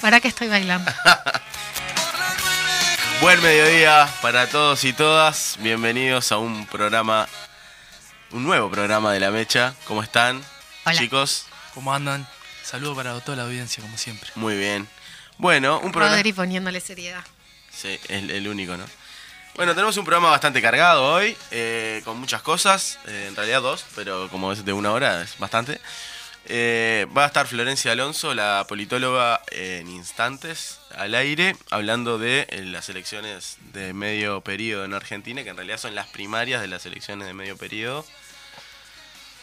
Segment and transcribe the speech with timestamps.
[0.00, 0.90] Para que estoy bailando.
[3.20, 5.58] Buen mediodía para todos y todas.
[5.60, 7.28] Bienvenidos a un programa,
[8.30, 9.74] un nuevo programa de La Mecha.
[9.84, 10.42] ¿Cómo están,
[10.86, 10.96] Hola.
[10.96, 11.44] chicos?
[11.74, 12.26] ¿Cómo andan?
[12.62, 14.30] Saludos para toda la audiencia, como siempre.
[14.34, 14.88] Muy bien.
[15.36, 16.16] Bueno, un programa...
[16.16, 17.22] Rodri poniéndole seriedad.
[17.70, 18.86] Sí, el, el único, ¿no?
[19.56, 23.84] Bueno, tenemos un programa bastante cargado hoy, eh, con muchas cosas, eh, en realidad dos,
[23.94, 25.80] pero como es de una hora es bastante.
[26.46, 32.62] Eh, va a estar Florencia Alonso, la politóloga, en instantes al aire, hablando de eh,
[32.64, 36.86] las elecciones de medio periodo en Argentina, que en realidad son las primarias de las
[36.86, 38.04] elecciones de medio periodo.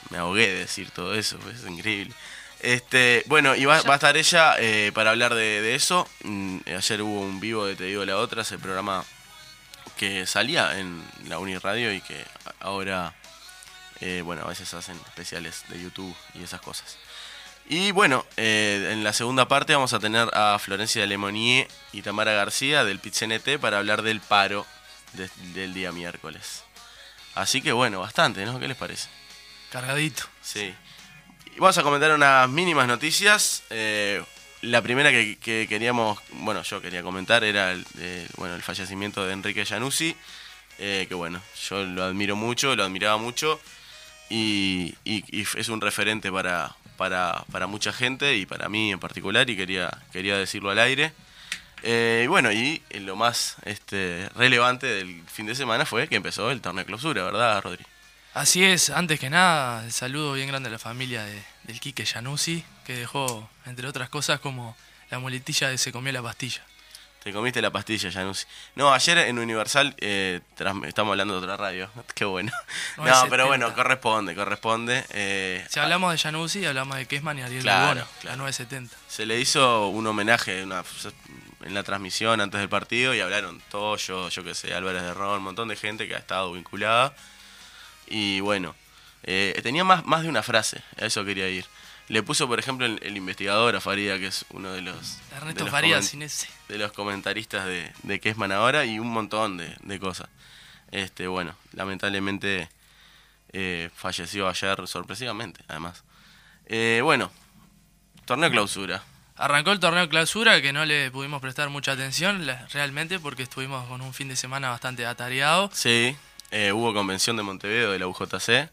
[0.10, 2.14] Me ahogué de decir todo eso, pues, es increíble.
[2.60, 6.08] Este, bueno, y va, va a estar ella eh, para hablar de, de eso.
[6.24, 9.06] Mm, ayer hubo un vivo de Te digo la otra, ese programa
[9.98, 12.24] que salía en la Uniradio y que
[12.60, 13.14] ahora,
[14.02, 16.98] eh, bueno, a veces hacen especiales de YouTube y esas cosas.
[17.70, 22.02] Y bueno, eh, en la segunda parte vamos a tener a Florencia de Lemonier y
[22.02, 24.66] Tamara García del PITCNT para hablar del paro
[25.14, 26.64] de- del día miércoles.
[27.36, 28.60] Así que bueno, bastante, ¿no?
[28.60, 29.10] ¿Qué les parece?
[29.72, 30.24] Cargadito.
[30.42, 30.74] Sí.
[31.56, 33.64] Y vamos a comentar unas mínimas noticias.
[33.70, 34.24] Eh,
[34.62, 37.86] la primera que, que queríamos, bueno, yo quería comentar era el,
[38.38, 40.16] bueno, el fallecimiento de Enrique Januzzi.
[40.80, 43.60] eh, que bueno, yo lo admiro mucho, lo admiraba mucho.
[44.30, 49.00] Y, y- y es un referente para, para, para mucha gente y para mí en
[49.00, 49.50] particular.
[49.50, 51.14] Y quería, quería decirlo al aire.
[51.84, 56.50] Eh, y bueno, y lo más este, relevante del fin de semana fue que empezó
[56.52, 57.86] el torneo de clausura, ¿verdad, Rodri?
[58.34, 62.64] Así es, antes que nada, saludo bien grande a la familia de- del Quique Januzzi,
[62.86, 64.76] que dejó, entre otras cosas, como
[65.10, 66.64] la muletilla de se comió la pastilla.
[67.28, 68.46] Te comiste la pastilla, Januzzi.
[68.76, 71.90] No, ayer en Universal, eh, tras- estamos hablando de otra radio.
[72.16, 72.54] Qué bueno.
[72.96, 73.30] No, 970.
[73.30, 75.04] pero bueno, corresponde, corresponde.
[75.10, 78.38] Eh, Si hablamos de Januzzi, hablamos de Kesman y Ariel Claro, Lugono, claro.
[78.38, 78.96] la 970.
[79.10, 80.86] se le hizo un homenaje una-
[81.66, 85.40] en la transmisión antes del partido y hablaron Toyo, yo qué sé, Álvarez de Ron,
[85.40, 87.14] un montón de gente que ha estado vinculada.
[88.08, 88.74] Y bueno,
[89.24, 91.66] eh, tenía más, más de una frase, a eso quería ir.
[92.10, 95.20] Le puso, por ejemplo, el, el investigador a Faría, que es uno de los...
[95.30, 96.48] de Ernesto los Farías, coment- sin ese.
[96.70, 100.30] de los comentaristas de, de Kesman ahora y un montón de, de cosas.
[100.92, 102.70] Este, bueno, lamentablemente
[103.52, 106.04] eh, falleció ayer sorpresivamente, además.
[106.66, 107.30] Eh, bueno,
[108.26, 109.04] torneo clausura.
[109.36, 114.02] Arrancó el torneo clausura que no le pudimos prestar mucha atención realmente porque estuvimos con
[114.02, 115.70] un fin de semana bastante atareado.
[115.74, 116.16] Sí,
[116.52, 118.70] eh, hubo convención de Montevideo de la UJC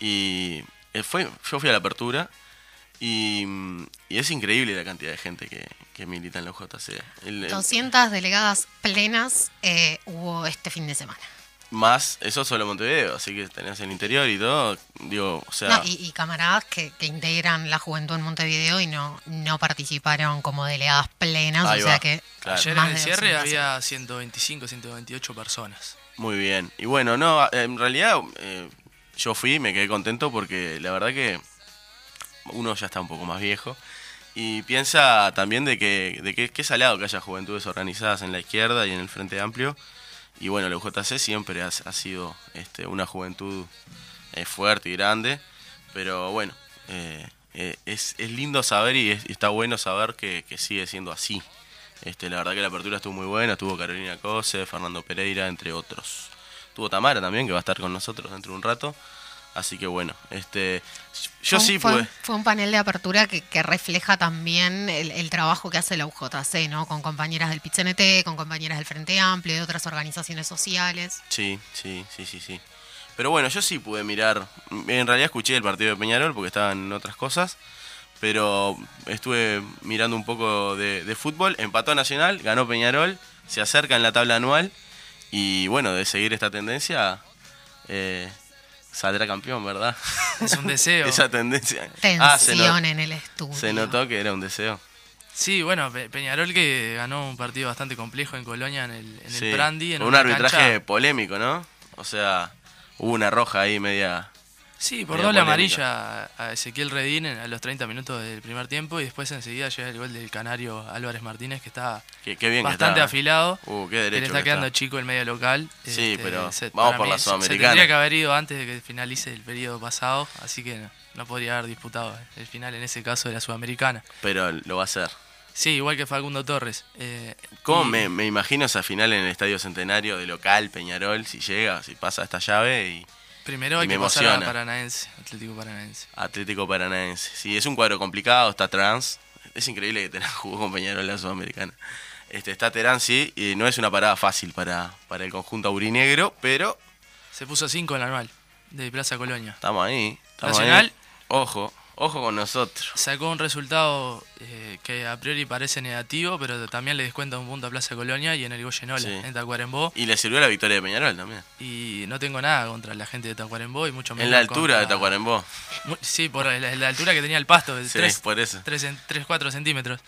[0.00, 0.62] y
[1.02, 2.30] fue, yo fui a la apertura
[3.00, 6.90] y, mm, y es increíble la cantidad de gente que, que milita en la UJC.
[7.26, 11.18] El- el- 200 delegadas plenas eh, hubo este fin de semana.
[11.70, 15.68] más, eso solo Montevideo, así que tenés el interior y todo, digo, o sea...
[15.70, 20.40] No, y, y camaradas que, que integran la juventud en Montevideo y no, no participaron
[20.40, 22.58] como delegadas plenas, Ahí o sea que claro.
[22.60, 23.40] Ayer en el cierre 200.
[23.40, 25.96] había 125, 128 personas.
[26.16, 26.70] Muy bien.
[26.78, 28.68] Y bueno, no, en realidad eh,
[29.16, 31.40] yo fui y me quedé contento porque la verdad que
[32.46, 33.76] uno ya está un poco más viejo
[34.34, 38.40] y piensa también de que, de que, es salado que haya juventudes organizadas en la
[38.40, 39.76] izquierda y en el Frente Amplio.
[40.40, 43.66] Y bueno, la UJC siempre ha, sido este, una juventud
[44.32, 45.38] eh, fuerte y grande,
[45.92, 46.52] pero bueno,
[46.88, 50.86] eh, eh, es, es lindo saber y, es- y está bueno saber que, que sigue
[50.88, 51.40] siendo así.
[52.02, 55.72] Este, la verdad que la apertura estuvo muy buena, estuvo Carolina Cose, Fernando Pereira, entre
[55.72, 56.28] otros.
[56.74, 58.94] Tuvo Tamara también, que va a estar con nosotros dentro de un rato.
[59.54, 60.82] Así que bueno, este,
[61.42, 62.08] yo Fue- sí fue, pude.
[62.22, 66.06] fue un panel de apertura que, que refleja también el, el trabajo que hace la
[66.06, 66.86] UJC, ¿no?
[66.86, 71.22] Con compañeras del PITCNT, con compañeras del Frente Amplio, de otras organizaciones sociales.
[71.28, 72.60] Sí, sí, sí, sí, sí.
[73.16, 74.48] Pero bueno, yo sí pude mirar.
[74.72, 77.56] En realidad escuché el partido de Peñarol porque estaban en otras cosas.
[78.20, 78.76] Pero
[79.06, 81.54] estuve mirando un poco de, de fútbol.
[81.58, 84.72] Empató Nacional, ganó Peñarol, se acerca en la tabla anual.
[85.30, 87.20] Y bueno, de seguir esta tendencia,
[87.88, 88.32] eh,
[88.94, 89.96] saldrá campeón, ¿verdad?
[90.40, 91.06] Es un deseo.
[91.08, 91.88] Esa tendencia.
[92.00, 93.54] Tensión Ah, se, no- en el estudio.
[93.54, 94.80] se notó que era un deseo.
[95.34, 99.30] Sí, bueno, Pe- Peñarol que ganó un partido bastante complejo en Colonia en el, en
[99.32, 99.94] Sí, el Prandi.
[99.94, 101.66] En un arbitraje cancha- polémico, ¿no?
[101.96, 102.52] O sea,
[102.98, 104.30] hubo una roja ahí media.
[104.78, 109.04] Sí, por doble amarilla a Ezequiel Redín a los 30 minutos del primer tiempo y
[109.04, 112.86] después enseguida llega el gol del canario Álvarez Martínez que está Qué, qué bien bastante
[112.86, 113.04] que está.
[113.04, 113.58] afilado.
[113.64, 114.78] Uh, qué que le derecho está que quedando está.
[114.78, 115.70] chico el medio local.
[115.84, 117.56] Sí, Este, pero se- vamos por mí la Sudamericana.
[117.58, 120.90] Se tendría que haber ido antes de que finalice el periodo pasado, así que no,
[121.14, 124.04] no podría haber disputado el final en ese caso de la Sudamericana.
[124.20, 125.08] Pero lo va a hacer.
[125.54, 126.84] Sí, igual que Facundo Torres.
[126.98, 131.24] eh, ¿Cómo y- me, me imagino esa final en el Estadio Centenario de local, Peñarol,
[131.24, 133.06] si llega, si pasa esta llave y
[133.44, 134.46] Primero y hay me que pasar a emociona.
[134.46, 136.06] Paranaense, Atlético Paranaense.
[136.16, 137.30] Atlético Paranaense?
[137.34, 139.18] Sí, es un cuadro complicado, está Trans.
[139.54, 141.72] Es increíble que Terán jugó con Peñarol en la Sudamericana.
[142.30, 146.34] Este, está Terán, sí, y no es una parada fácil para, para el conjunto aurinegro,
[146.40, 146.76] pero
[147.30, 148.30] Se puso 5 en la anual
[148.70, 149.52] de Plaza Colonia.
[149.52, 150.18] estamos ahí.
[150.32, 150.86] Estamos Nacional.
[150.86, 150.92] ahí.
[151.28, 152.90] Ojo, ojo con nosotros.
[152.94, 157.66] Sacó un resultado eh, que a priori parece negativo, pero también le descuenta un punto
[157.66, 159.08] a Plaza Colonia y en el Goyenola, Sí.
[159.12, 159.92] en Tacuarembó.
[159.94, 161.42] Y le sirvió la victoria de Peñarol también.
[161.60, 164.80] Y no tengo nada contra la gente de Tacuarembó y mucho menos En la altura
[164.80, 165.44] de Tacuarembó.
[166.00, 168.60] Sí, por la, la altura que tenía el pasto, de Sí, 3, por eso.
[169.26, 170.00] 4 centímetros.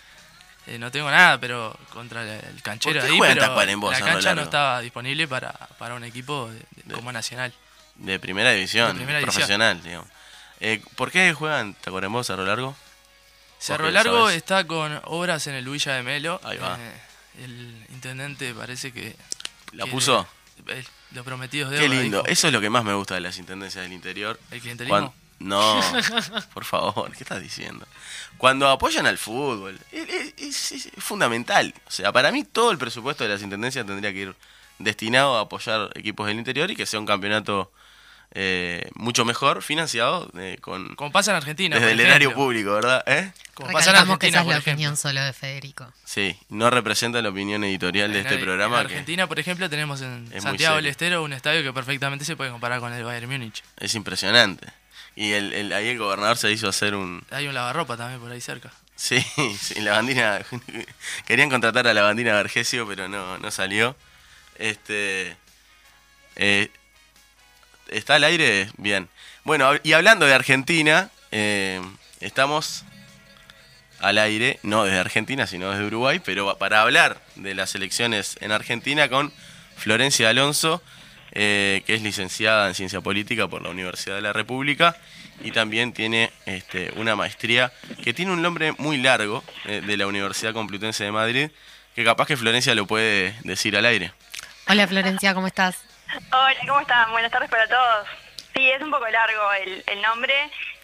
[0.67, 4.35] Eh, no tengo nada, pero contra el, canchero ¿Por qué ahí, pero Tacuarembó, la cancha
[4.35, 7.53] no estaba disponible para, para un equipo de- de- De- como Nacional.
[7.95, 9.35] De primera división, De primera división.
[9.35, 10.09] profesional, digamos.
[10.61, 12.77] Eh, ¿Por qué juegan Tacuarembó, Cerro Largo?
[13.59, 16.41] Cerro Largo está con obras en el Villa de Melo.
[16.45, 16.79] Ahí va.
[16.81, 19.17] Eh, el intendente parece que...
[19.73, 20.27] ¿La puso?
[20.67, 22.19] el- los prometidos de Qué obra, lindo.
[22.19, 22.29] dijo.
[22.33, 24.39] Eso es lo que más me gusta de las intendencias del interior.
[24.51, 24.99] ¿El clientelismo?
[24.99, 25.81] Cuan- No,
[26.55, 27.87] por favor, ¿qué estás diciendo?
[28.39, 31.73] Cuando apoyan al fútbol, es- es fundamental.
[31.87, 34.35] O sea, para mí todo el presupuesto de las intendencias tendría que ir
[34.79, 37.71] destinado a apoyar equipos del interior y que sea un campeonato
[38.39, 41.77] eh, mucho mejor, financiado eh, con Como pasa en Argentina.
[41.77, 43.03] desde el erario público, ¿verdad?
[43.07, 43.33] ¿Eh?
[43.55, 45.91] Como pasa en Recalcamos que Argentina, esa es la opinión solo de Federico.
[46.05, 48.81] Sí, no representa la opinión editorial de En este programa.
[48.83, 50.87] En que Argentina, por ejemplo, tenemos en es Santiago del.
[50.87, 53.63] Estero un estadio que perfectamente se puede comparar con el Bayern Múnich.
[53.79, 54.67] es impresionante.
[55.15, 58.31] Y el, el- ahí el gobernador se hizo hacer un, Hay un lavarropa también por
[58.31, 58.71] ahí cerca.
[58.97, 59.19] Sí,
[59.59, 60.41] sí, la bandina.
[61.27, 63.97] Querían contratar a la bandina Vergesio, pero no, no salió.
[64.59, 65.37] Este.
[66.37, 66.71] eh,
[67.89, 68.69] ¿Está al aire?
[68.77, 69.09] Bien.
[69.45, 71.81] Bueno, y hablando de Argentina, eh,
[72.21, 72.85] estamos
[74.01, 78.53] al aire, no desde Argentina, sino desde Uruguay, pero para hablar de las elecciones en
[78.53, 79.33] Argentina con
[79.77, 80.83] Florencia Alonso,
[81.33, 84.97] eh, que es licenciada en Ciencia Política por la Universidad de la República
[85.43, 87.73] y también tiene este, una maestría
[88.03, 91.51] que tiene un nombre muy largo eh, de la Universidad Complutense de Madrid,
[91.95, 94.13] que capaz que Florencia lo puede decir al aire.
[94.69, 95.77] Hola Florencia, ¿cómo estás?
[96.33, 97.11] Hola, ¿cómo están?
[97.13, 98.07] Buenas tardes para todos.
[98.55, 100.33] Sí, es un poco largo el, el nombre.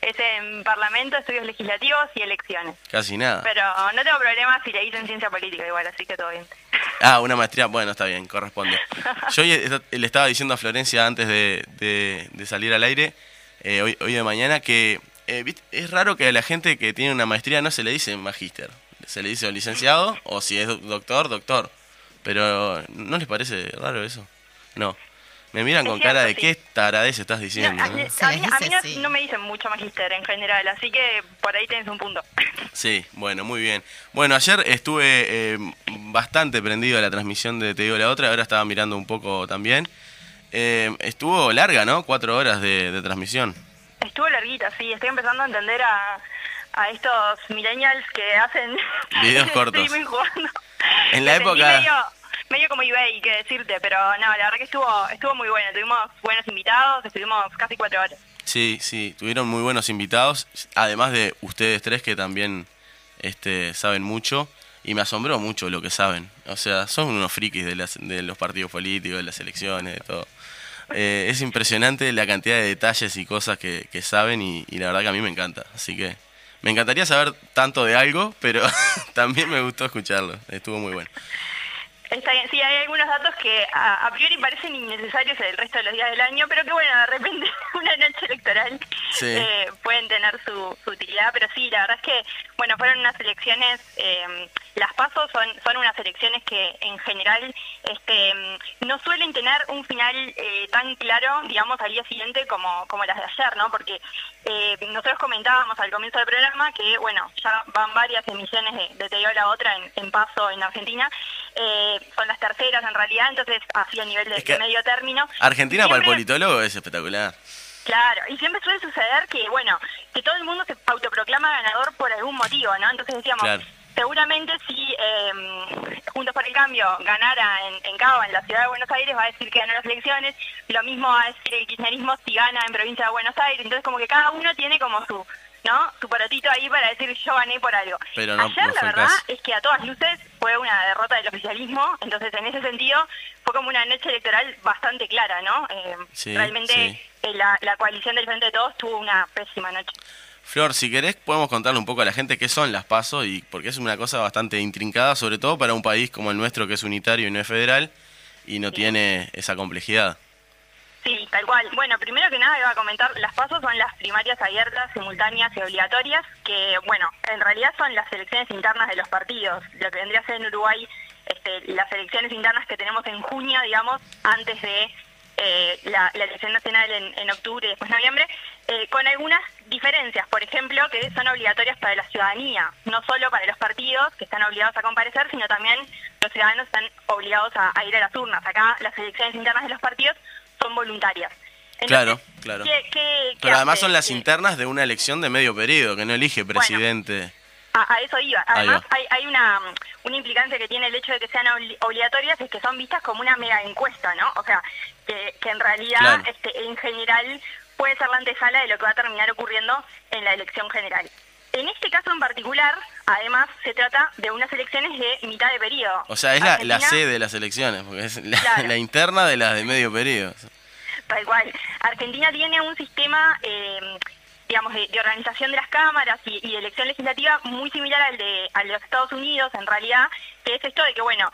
[0.01, 2.75] Es en Parlamento, Estudios Legislativos y Elecciones.
[2.91, 3.41] Casi nada.
[3.43, 3.62] Pero
[3.95, 6.47] no tengo problema si le dicen Ciencia Política igual, así que todo bien.
[7.05, 8.79] Ah, una maestría, bueno, está bien, corresponde.
[9.33, 13.12] Yo le estaba diciendo a Florencia antes de, de- de salir al aire,
[13.62, 17.11] eh, hoy, hoy de mañana, que eh, es raro que a la gente que tiene
[17.12, 18.71] una maestría no se le dice magíster,
[19.05, 21.71] se le dice o licenciado, o si es doctor, doctor.
[22.23, 24.25] Pero, ¿no les parece raro eso?
[24.77, 24.97] No.
[25.53, 26.41] Me miran Es con cierto, cara de sí.
[26.41, 27.73] qué taradez estás diciendo.
[27.77, 27.97] No, a, ¿no?
[27.97, 30.67] mí- Se a les mí, a mí dice no, me dicen mucho magíster en general,
[30.69, 32.23] así que por ahí tenés un punto.
[32.75, 33.83] Sí, bueno, muy bien.
[34.15, 38.41] Bueno, ayer estuve eh, bastante prendido a la transmisión de Te digo la otra, ahora
[38.43, 39.87] estaba mirando un poco también.
[40.53, 42.03] Eh, estuvo larga, ¿no?
[42.05, 43.55] Cuatro horas de, de transmisión.
[44.07, 44.91] Estuvo larguita, sí.
[44.91, 46.19] Estoy empezando a entender a,
[46.73, 48.75] a estos millennials que hacen
[49.21, 49.87] Videos cortos.
[49.89, 50.49] jugando.
[51.13, 51.93] En la época- Medio,
[52.53, 55.67] medio como eBay, que decirte, pero no, la verdad que estuvo, estuvo muy bueno.
[55.73, 58.19] Tuvimos buenos invitados, estuvimos casi cuatro horas.
[58.45, 62.67] Sí, sí, tuvieron muy buenos invitados, además de ustedes tres que también
[63.21, 64.49] este, saben mucho.
[64.85, 66.29] Y me asombró mucho lo que saben.
[66.47, 70.01] O sea, son unos frikis de, las, de los partidos políticos, de las elecciones, de
[70.01, 70.27] todo.
[70.93, 75.03] Eh, es impresionante la cantidad de detalles y cosas que, saben y, y la verdad
[75.03, 75.65] que a mí me encanta.
[75.75, 76.17] Así que
[76.63, 78.63] Me encantaría saber tanto de algo, pero
[79.15, 80.37] también me gustó escucharlo.
[80.49, 81.11] Estuvo muy bueno.
[82.12, 85.85] Está bien, sí, hay algunos datos que a, a priori parecen innecesarios el resto de
[85.85, 88.78] los días del año, pero que bueno, de repente una noche electoral
[89.12, 89.26] Sí.
[89.37, 92.23] eh, pueden tener su, su utilidad, pero sí, la verdad es que,
[92.59, 97.54] bueno, fueron unas elecciones, eh, las pasos son, son unas elecciones que en general
[97.85, 102.87] este, mm, no suelen tener un final eh, tan claro, digamos, al día siguiente como,
[102.88, 103.71] como las de ayer, ¿no?
[103.71, 104.00] Porque
[104.45, 109.09] eh, nosotros comentábamos al comienzo del programa que, bueno, ya van varias emisiones de, de
[109.09, 111.09] Te digo la otra en, en paso en Argentina,
[111.55, 114.83] eh, son las terceras en realidad, entonces así a nivel de, Es que de medio
[114.83, 115.29] término.
[115.41, 117.35] Argentina para el politólogo es espectacular.
[117.85, 119.79] Claro, y siempre suele suceder que, bueno,
[120.15, 122.91] que todo el mundo se autoproclama ganador por algún motivo, ¿no?
[122.91, 123.63] Entonces decíamos, Claro.
[123.95, 125.33] Seguramente si eh,
[126.13, 129.25] Juntos por el Cambio ganara en, en Cava, en la ciudad de Buenos Aires, va
[129.25, 130.35] a decir que ganó las elecciones,
[130.69, 133.85] lo mismo va a decir el kirchnerismo si gana en provincia de Buenos Aires, entonces
[133.85, 135.27] como que cada uno tiene como su,
[135.65, 135.93] ¿no?
[136.01, 137.97] Su porotito ahí para decir yo gané por algo.
[138.15, 139.25] Pero no- Ayer no la verdad caso.
[139.29, 143.07] es que a todas luces fue una derrota del oficialismo, entonces en ese sentido
[143.45, 145.67] fue como una noche electoral bastante clara, ¿no?
[145.71, 147.01] Eh, Sí, realmente sí.
[147.23, 149.93] eh, la, la coalición del Frente de Todos tuvo una pésima noche.
[150.43, 153.43] Flor, si querés, podemos contarle un poco a la gente qué son las PASO y
[153.51, 156.75] porque es una cosa bastante intrincada, sobre todo para un país como el nuestro que
[156.75, 157.91] es unitario y no es federal
[158.47, 160.19] y no tiene esa complejidad.
[161.05, 161.69] Sí, tal cual.
[161.75, 165.61] Bueno, primero que nada iba a comentar, las pasos son las primarias abiertas, simultáneas y
[165.61, 170.21] obligatorias, que, bueno, en realidad son las elecciones internas de los partidos, lo que vendría
[170.21, 170.87] a ser en Uruguay
[171.27, 174.95] este, las elecciones internas que tenemos en junio, digamos, antes de
[175.45, 178.27] eh, la, la elección nacional en, en octubre y después noviembre,
[178.69, 183.47] eh, con algunas diferencias, por ejemplo, que son obligatorias para la ciudadanía, no solo para
[183.47, 185.79] los partidos que están obligados a comparecer, sino también
[186.21, 188.45] los ciudadanos están obligados a, a ir a las urnas.
[188.47, 190.17] Acá las elecciones internas de los partidos
[190.61, 191.33] son voluntarias.
[191.87, 192.63] Claro, claro.
[192.63, 193.81] ¿qué- qué- qué Pero además hace?
[193.83, 197.33] son las internas de una elección de medio periodo, que no elige presidente.
[197.75, 198.45] A, a eso iba.
[198.47, 199.59] Además, hay, hay una,
[200.05, 203.03] una implicancia que tiene el hecho de que sean obli- obligatorias, es que son vistas
[203.03, 204.31] como una mega encuesta, ¿no?
[204.37, 204.63] O sea,
[205.07, 206.23] que, que en realidad, Claro.
[206.27, 207.41] este, en general,
[207.77, 211.11] puede ser la antesala de lo que va a terminar ocurriendo en la elección general.
[211.53, 212.75] En este caso en particular,
[213.07, 216.03] además, se trata de unas elecciones de mitad de periodo.
[216.09, 218.69] O sea, es la, C de las elecciones, porque es la, Claro.
[218.69, 220.35] la interna de las de medio periodo.
[221.09, 221.53] Tal cual.
[221.81, 223.99] Argentina tiene un sistema, eh,
[224.49, 228.17] digamos, de, de organización de las cámaras y, y de elección legislativa muy similar al
[228.17, 230.07] de, al de los Estados Unidos, en realidad,
[230.45, 231.31] que es esto de que, bueno,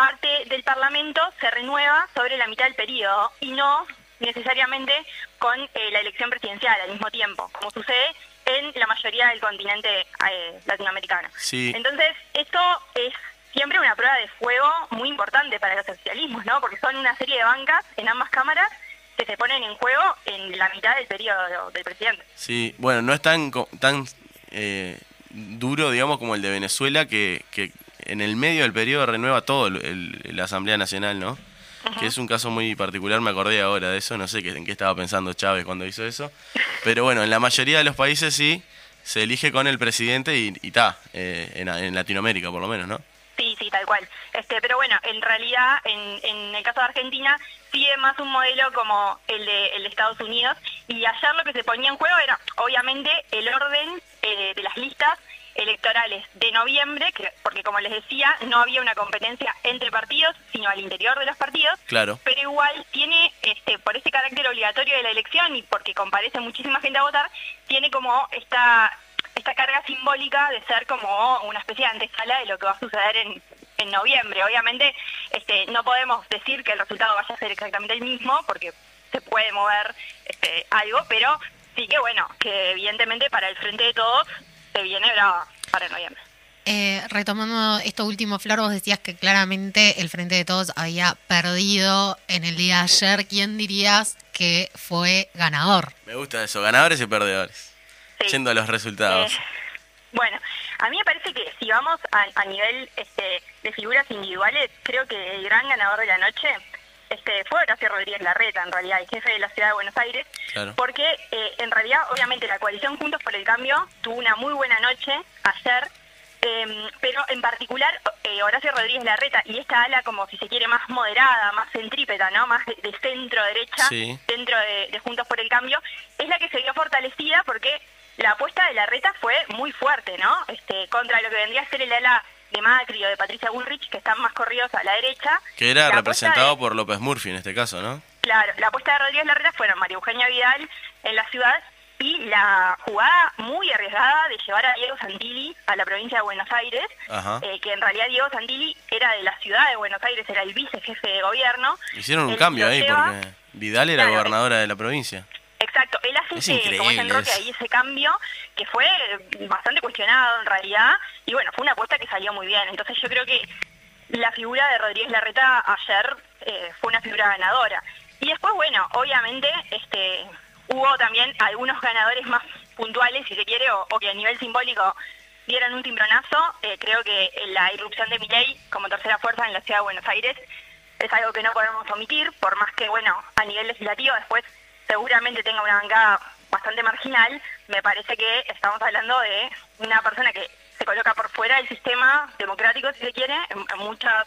[0.00, 3.86] parte del Parlamento se renueva sobre la mitad del periodo y no
[4.18, 4.94] necesariamente
[5.38, 8.14] con eh, la elección presidencial al mismo tiempo, como sucede
[8.46, 11.28] en la mayoría del continente eh, latinoamericano.
[11.36, 11.72] Sí.
[11.76, 12.58] Entonces, esto
[12.94, 13.12] es
[13.52, 16.62] siempre una prueba de fuego muy importante para los socialismos, ¿no?
[16.62, 18.70] Porque son una serie de bancas en ambas cámaras
[19.18, 22.24] que se ponen en juego en la mitad del periodo del presidente.
[22.34, 24.06] Sí, bueno, no es tan, tan
[24.50, 27.70] eh, duro, digamos, como el de Venezuela, que, que
[28.10, 31.38] en el medio del periodo renueva todo el- la Asamblea Nacional, ¿no?
[31.98, 34.72] Que es un caso muy particular, me acordé ahora de eso, no sé en qué
[34.72, 36.30] estaba pensando Chávez cuando hizo eso.
[36.84, 38.62] Pero bueno, en la mayoría de los países sí,
[39.02, 43.00] se elige con el presidente y está, en, en Latinoamérica por lo menos, ¿no?
[43.38, 44.06] Sí, sí, tal cual.
[44.34, 47.38] Este, pero bueno, en realidad, en, en el caso de Argentina,
[47.72, 50.58] sigue más un modelo como el de, el de Estados Unidos.
[50.88, 54.76] Y ayer lo que se ponía en juego era, obviamente, el orden eh, de las
[54.76, 55.18] listas
[55.54, 60.68] electorales de noviembre, que, porque como les decía, no había una competencia entre partidos, sino
[60.68, 61.78] al interior de los partidos.
[61.86, 62.18] Claro.
[62.24, 66.80] Pero igual tiene, este, por ese carácter obligatorio de la elección y porque comparece muchísima
[66.80, 67.30] gente a votar,
[67.66, 68.92] tiene como esta
[69.34, 72.78] esta carga simbólica de ser como una especie de antesala de lo que va a
[72.78, 73.42] suceder en,
[73.78, 74.44] en noviembre.
[74.44, 74.94] Obviamente
[75.30, 78.72] este, no podemos decir que el resultado vaya a ser exactamente el mismo porque
[79.12, 79.94] se puede mover
[80.26, 81.38] este, algo, pero
[81.74, 84.28] sí que bueno, que evidentemente para el frente de todos
[84.72, 86.20] se viene brava para noviembre.
[86.66, 92.18] Eh, retomando esto último, Flor, vos decías que claramente el Frente de Todos había perdido
[92.28, 93.26] en el día de ayer.
[93.26, 95.92] ¿Quién dirías que fue ganador?
[96.06, 97.72] Me gusta eso, ganadores y perdedores.
[98.20, 98.28] Sí.
[98.28, 99.32] Yendo a los resultados.
[99.32, 99.38] Eh,
[100.12, 100.38] bueno,
[100.78, 105.06] a mí me parece que si vamos a, a nivel este, de figuras individuales, creo
[105.06, 106.48] que el gran ganador de la noche
[107.10, 110.26] este, fue Horacio Rodríguez Larreta, en realidad, el jefe de la ciudad de Buenos Aires,
[110.52, 110.72] Claro.
[110.76, 114.78] porque eh, en realidad, obviamente, la coalición Juntos por el Cambio tuvo una muy buena
[114.80, 115.12] noche
[115.42, 115.88] ayer,
[116.42, 117.92] eh, pero en particular
[118.24, 122.30] eh, Horacio Rodríguez Larreta y esta ala como si se quiere más moderada, más centrípeta,
[122.30, 122.46] ¿no?
[122.46, 124.18] Más de, de centro derecha Sí.
[124.26, 125.82] dentro de, de Juntos por el Cambio,
[126.16, 127.70] es la que se vio fortalecida porque
[128.16, 130.34] la apuesta de Larreta fue muy fuerte, ¿no?
[130.48, 133.88] Este, contra lo que vendría a ser el ala de Macri o de Patricia Bullrich,
[133.90, 135.40] que están más corridos a la derecha.
[135.56, 138.02] Que era La representado de- por López Murphy en este caso, ¿no?
[138.20, 140.68] Claro, la apuesta de Rodríguez Larreta fueron María Eugenia Vidal
[141.04, 141.62] en la ciudad
[141.98, 146.50] y la jugada muy arriesgada de llevar a Diego Santilli a la provincia de Buenos
[146.50, 146.82] Aires,
[147.42, 150.54] eh, que en realidad Diego Santilli era de la ciudad de Buenos Aires, era el
[150.54, 151.78] vicejefe de gobierno.
[151.94, 155.26] Hicieron un cambio ahí lleva- porque Vidal era Claro, gobernadora de la provincia.
[155.60, 158.18] Exacto, él hace Es ese, como ese enroque ahí, ese cambio,
[158.56, 158.86] que fue
[159.46, 162.66] bastante cuestionado en realidad, y bueno, fue una apuesta que salió muy bien.
[162.70, 163.46] Entonces yo creo que
[164.08, 167.82] la figura de Rodríguez Larreta ayer eh, fue una figura ganadora.
[168.20, 170.24] Y después, bueno, obviamente este
[170.68, 172.42] hubo también algunos ganadores más
[172.74, 174.96] puntuales, si se quiere, o, o que a nivel simbólico
[175.46, 176.54] dieron un timbronazo.
[176.62, 180.06] Eh, creo que la irrupción de Milei como tercera fuerza en la ciudad de Buenos
[180.08, 180.36] Aires
[180.98, 184.44] es algo que no podemos omitir, por más que, bueno, a nivel legislativo después
[184.94, 186.20] seguramente tenga una bancada
[186.50, 191.56] bastante marginal, me parece que estamos hablando de una persona que se coloca por fuera
[191.58, 194.26] del sistema democrático, si se quiere, en, en muchas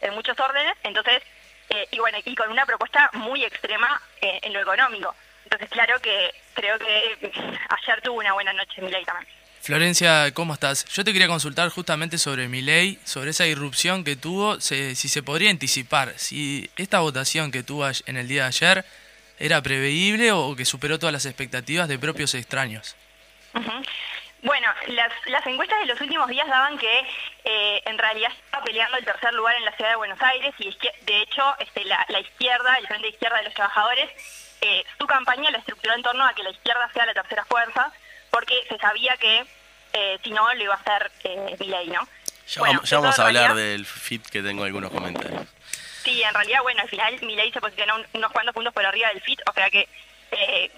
[0.00, 1.22] en muchos órdenes, entonces,
[1.68, 5.14] eh, y bueno, y con una propuesta muy extrema eh, en lo económico.
[5.44, 7.30] Entonces, claro que creo que
[7.68, 9.28] ayer tuvo una buena noche Milei también.
[9.60, 10.84] Florencia, ¿cómo estás?
[10.86, 15.08] Yo te quería consultar justamente sobre mi ley, sobre esa irrupción que tuvo, se- si
[15.08, 18.84] se podría anticipar, si esta votación que tuvo en el día de ayer
[19.42, 22.94] era preveible o que superó todas las expectativas de propios extraños.
[24.42, 27.00] Bueno, las, las encuestas de los últimos días daban que
[27.44, 30.64] eh, en realidad estaba peleando el tercer lugar en la ciudad de Buenos Aires y
[31.06, 34.10] de hecho este, la, la izquierda, el Frente de Izquierda de los Trabajadores,
[34.60, 37.92] eh, su campaña la estructuró en torno a que la izquierda sea la tercera fuerza
[38.30, 39.44] porque se sabía que
[39.92, 42.06] eh, si no lo iba a hacer eh, Milei, ¿no?
[42.48, 45.46] Ya, Bueno, vamos, ya vamos a hablar realidad- del fit que tengo algunos comentarios.
[46.04, 49.08] Sí, en realidad, bueno, al final Milei se posicionó un- unos cuantos puntos por arriba
[49.08, 49.88] del FIT, o sea que
[50.32, 50.70] eh,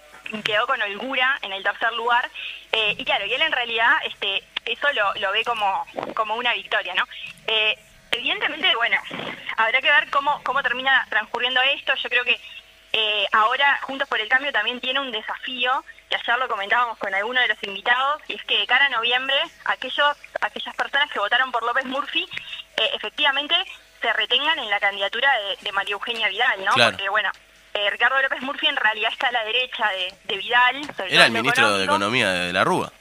[0.45, 2.29] quedó con holgura en el tercer lugar.
[2.73, 6.53] Eh, y claro, y él en realidad este, eso lo, lo ve como, como una
[6.55, 7.07] victoria, ¿no?
[7.47, 7.79] Eh,
[8.11, 8.97] evidentemente, bueno,
[9.57, 11.95] habrá que ver cómo, cómo termina transcurriendo esto.
[11.95, 12.39] Yo creo que
[13.33, 17.41] ahora Juntos por el Cambio también tiene un desafío, que ayer lo comentábamos con alguno
[17.41, 21.51] de los invitados, y es que de cara a noviembre, aquellos, aquellas personas que votaron
[21.51, 22.29] por López Murphy,
[22.77, 23.55] efectivamente
[24.05, 26.73] se retengan en la candidatura de, de María Eugenia Vidal, ¿no?
[26.73, 26.91] Claro.
[26.93, 27.31] Porque, bueno,
[27.73, 30.95] eh, Ricardo López Murphy en realidad está a la derecha de, de Vidal.
[31.09, 31.85] Era el ministro de.
[31.85, 32.93] Economía de la Rúa.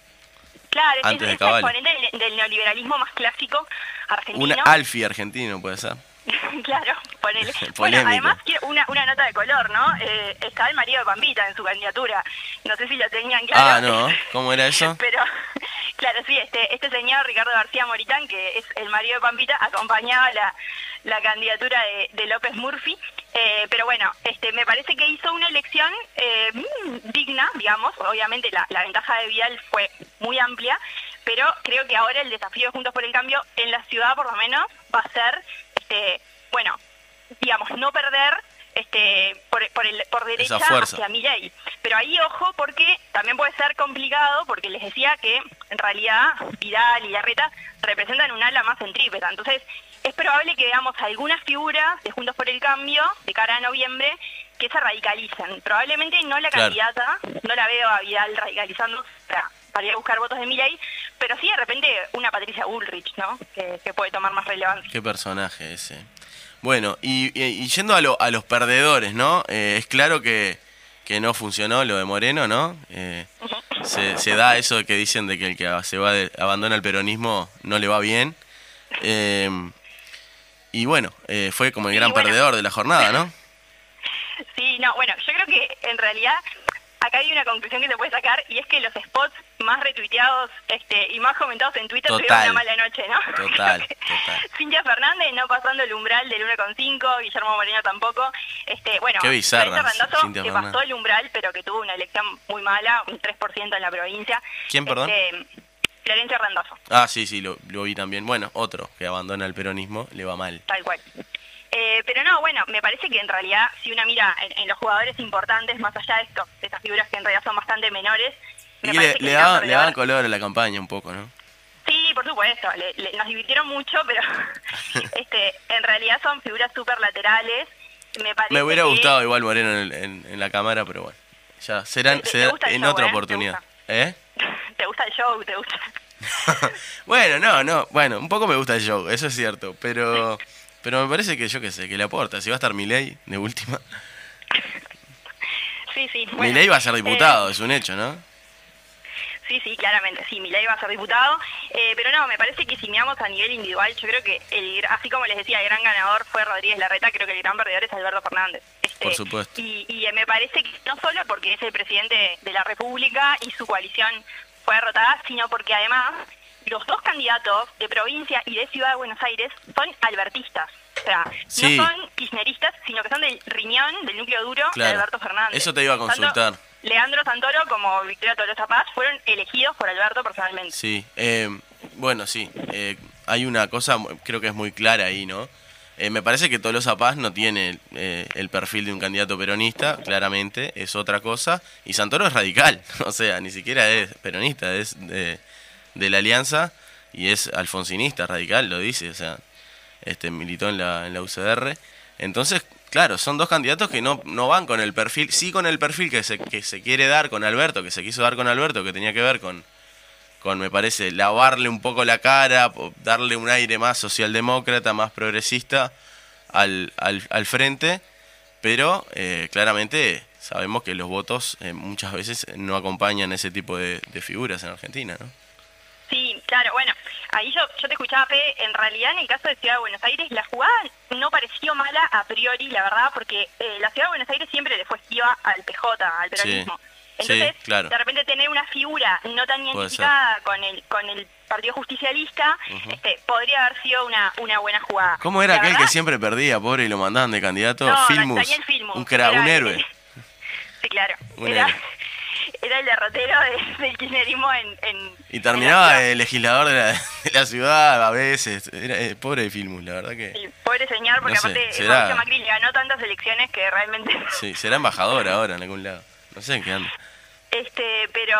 [0.69, 3.67] Claro, es, antes de es exponente del, del neoliberalismo más clásico
[4.07, 4.55] argentino.
[4.55, 5.93] Un alfi argentino, puede ser.
[6.63, 7.51] claro, ponele.
[7.77, 9.85] Bueno, además una, una nota de color, ¿no?
[9.99, 12.23] Eh, está el marido de Pampita en su candidatura.
[12.63, 13.63] No sé si lo tenían claro.
[13.63, 14.15] Ah, no.
[14.31, 14.95] ¿Cómo era eso?
[14.99, 15.19] Pero,
[15.97, 20.31] claro, sí, este, este señor Ricardo García Moritán, que es el marido de Pampita, acompañaba
[20.31, 20.53] la,
[21.03, 22.97] la candidatura de, de López Murphy.
[23.35, 27.93] Eh, pero bueno, este, me parece que hizo una elección eh, mm, digna, digamos.
[27.97, 30.79] Obviamente la, la ventaja de Vidal fue muy amplia,
[31.23, 34.25] pero creo que ahora el desafío de Juntos por el Cambio en la ciudad, por
[34.25, 35.43] lo menos, va a ser,
[35.93, 36.75] este, bueno,
[37.41, 38.33] digamos, no perder
[38.75, 41.51] este por, por, el, por derecha hacia Milei.
[41.81, 45.37] Pero ahí ojo porque también puede ser complicado porque les decía que
[45.69, 47.51] en realidad Vidal y Larreta
[47.81, 49.29] representan un ala más centrípeta.
[49.29, 49.61] Entonces
[50.03, 54.11] es probable que veamos algunas figuras de Juntos por el Cambio de cara a noviembre
[54.57, 55.61] que se radicalicen.
[55.61, 56.65] Probablemente no la Claro.
[56.67, 59.03] candidata, no la veo a Vidal radicalizando
[59.73, 60.79] para, ir a buscar votos de Milei,
[61.17, 63.37] pero sí de repente una Patricia Bullrich, ¿no?
[63.55, 64.89] Que, que puede tomar más relevancia.
[64.91, 65.97] Qué personaje ese.
[66.61, 69.43] Bueno, y, y- y yendo a, lo- a los perdedores, ¿no?
[69.49, 70.57] Eh, es claro que,
[71.03, 72.77] que no funcionó lo de Moreno, ¿no?
[72.89, 73.25] Eh,
[73.83, 76.81] se, se da eso que dicen de que el que se va de- abandona el
[76.81, 78.33] peronismo no le va bien.
[79.01, 79.49] Eh,
[80.71, 82.25] y bueno, eh, fue como el gran bueno.
[82.27, 83.31] perdedor de la jornada, ¿no?
[84.55, 86.33] Sí, no, bueno, yo creo que en realidad
[87.03, 90.49] acá hay una conclusión que se puede sacar y es que los spots más retuiteados
[90.67, 93.19] este, y más comentados en Twitter tuvieron una mala noche, ¿no?
[93.35, 94.49] Total, total.
[94.57, 98.31] Cintia Fernández no pasando el umbral del 1,5, Guillermo Moreno tampoco.
[98.65, 99.83] Este, bueno, Qué bizarra,
[100.21, 100.71] Cintia que Fernández.
[100.71, 104.41] pasó el umbral, pero que tuvo una elección muy mala, un 3% en la provincia.
[104.69, 105.09] ¿Quién, perdón?
[105.09, 105.45] Este,
[106.03, 106.77] Florencia Randazzo.
[106.89, 108.25] Ah, sí, sí, lo, lo vi también.
[108.25, 110.61] Bueno, otro que abandona el peronismo le va mal.
[110.65, 110.99] Tal cual.
[111.75, 114.77] Eh, pero no, bueno, me parece que en realidad, si uno mira en, en los
[114.77, 118.33] jugadores importantes, más allá de esto, de estas figuras que en realidad son bastante menores,
[118.83, 121.29] me Y le, le daba, le daban color a la campaña un poco, ¿no?
[121.87, 124.21] Sí, por supuesto, le- le- nos divirtieron mucho, pero
[125.15, 127.67] este, en realidad son figuras súper laterales.
[128.21, 131.17] Me, parece Me hubiera que- gustado igual Moreno en, en- en la cámara, pero bueno.
[131.65, 132.49] Ya, serán, Te- te en
[132.81, 133.07] show, otra ¿eh?
[133.09, 133.59] ¿Te oportunidad.
[133.87, 134.13] ¿Eh?
[134.77, 135.43] ¿Te gusta el show?
[135.43, 135.79] ¿Te gusta?
[137.05, 140.37] bueno, no, no, bueno, un poco me gusta el show, eso es cierto, pero
[140.83, 143.17] pero me parece que yo qué sé, que le aporta, si va a estar Milei
[143.25, 143.79] de última.
[145.93, 146.25] Sí, sí.
[146.25, 148.17] bueno, Milei va a ser eh, diputado, es un hecho, ¿no?
[149.47, 152.75] Sí, sí, claramente, sí, Milei va a ser diputado, eh, pero no, me parece que
[152.77, 155.83] si miramos a nivel individual, yo creo que, el, así como les decía, el gran
[155.83, 158.63] ganador fue Rodríguez Larreta, creo que el gran perdedor es Alberto Fernández.
[158.81, 159.61] Este, Por supuesto.
[159.61, 163.51] Y, y me parece que no solo porque es el presidente de la República y
[163.51, 164.09] su coalición
[164.65, 166.13] fue derrotada, sino porque además
[166.67, 170.69] los dos candidatos de provincia y de Ciudad de Buenos Aires son albertistas.
[171.01, 171.77] O sea, Sí.
[171.77, 174.85] no son kirchneristas, sino que son del riñón, del núcleo duro de.
[174.85, 175.57] Alberto Fernández.
[175.57, 176.53] Eso te iba a Tanto consultar.
[176.83, 180.71] Leandro Santoro como Victoria Tolosa Paz fueron elegidos por Alberto personalmente.
[180.71, 181.49] Sí, eh,
[181.95, 182.49] bueno, sí.
[182.73, 185.47] eh, hay una cosa, creo que es muy clara ahí, ¿no?
[185.97, 189.97] Eh, me parece que Tolosa Paz no tiene eh, el perfil de un candidato peronista,
[190.03, 191.61] claramente, es otra cosa.
[191.85, 195.39] Y Santoro es radical, o sea, ni siquiera es peronista, es de,
[195.95, 196.73] de la alianza
[197.13, 199.37] y es alfonsinista, radical, lo dice, o sea,
[200.03, 201.77] este militó en la, en la UCR.
[202.17, 205.79] Entonces, claro, son dos candidatos que no, no van con el perfil, sí con el
[205.79, 208.83] perfil que se, que se quiere dar con Alberto, que se quiso dar con Alberto,
[208.83, 209.63] que tenía que ver con,
[210.41, 215.93] con, me parece, lavarle un poco la cara, darle un aire más socialdemócrata, más progresista
[216.49, 218.01] al, al, al frente,
[218.61, 224.01] pero eh, claramente sabemos que los votos eh, muchas veces no acompañan ese tipo de,
[224.11, 225.42] de figuras en Argentina, ¿no?
[226.13, 226.93] Sí, claro, bueno,
[227.31, 230.03] ahí yo, yo te escuchaba, Pe, en realidad en el caso de Ciudad de Buenos
[230.03, 230.71] Aires la jugada
[231.17, 234.77] no pareció mala a priori, la verdad, porque eh, la Ciudad de Buenos Aires siempre
[234.77, 236.79] le fue esquiva al PJ, al peronismo.
[237.19, 237.89] Sí, Entonces, claro.
[237.89, 242.57] de repente tener una figura no tan identificada con el con el Partido Justicialista,
[242.89, 245.17] este, podría haber sido una, una buena jugada.
[245.21, 247.87] ¿Cómo era La aquel que siempre perdía, pobre, y lo mandaban de candidato?
[247.87, 248.95] no, Filmus, Daniel Filmus.
[248.95, 249.83] un, Era héroe.
[250.81, 251.15] Sí, claro.
[251.37, 251.81] Un era, héroe.
[252.63, 257.31] Era el derrotero de- del kirchnerismo en, en- Y terminaba de legislador de la, de
[257.31, 258.69] la ciudad a veces.
[258.73, 260.31] Era eh, pobre Filmus, la verdad que...
[260.33, 263.69] Sí, pobre señor, porque No sé, aparte será- Mauricio Macri le ganó tantas elecciones que
[263.69, 264.11] realmente...
[264.39, 266.01] Sí, será embajador ahora en algún lado.
[266.35, 266.91] No sé en qué anda.
[267.51, 268.35] Este, pero,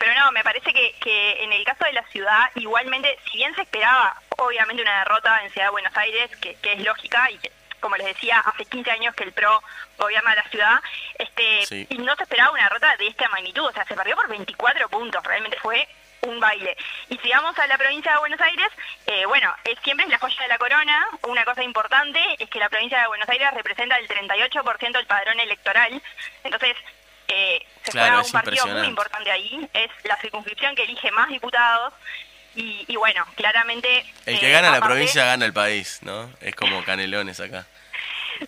[0.00, 3.54] pero no, me parece que, que en el caso de la ciudad, igualmente, si bien
[3.54, 7.38] se esperaba, obviamente, una derrota en Ciudad de Buenos Aires, que, que es lógica y
[7.38, 9.62] que, como les decía, hace 15 años que el PRO
[9.96, 10.80] gobierna la ciudad,
[11.18, 11.86] este, Sí.
[11.90, 14.88] y no se esperaba una derrota de esta magnitud, o sea, se perdió por 24
[14.88, 15.88] puntos, realmente fue
[16.22, 16.76] un baile.
[17.08, 18.68] Y si vamos a la provincia de Buenos Aires,
[19.06, 21.06] eh, bueno, es, siempre es la joya de la corona.
[21.22, 25.38] Una cosa importante es que la provincia de Buenos Aires representa el 38% del padrón
[25.38, 26.02] electoral.
[26.42, 26.76] Entonces,
[27.28, 29.68] eh, se Claro, juega un partido muy importante ahí.
[29.72, 31.94] Es la circunscripción que elige más diputados.
[32.58, 34.04] Y, y bueno, claramente...
[34.26, 36.28] El que eh, gana la provincia gana el país, ¿no?
[36.40, 37.66] Es como Canelones acá.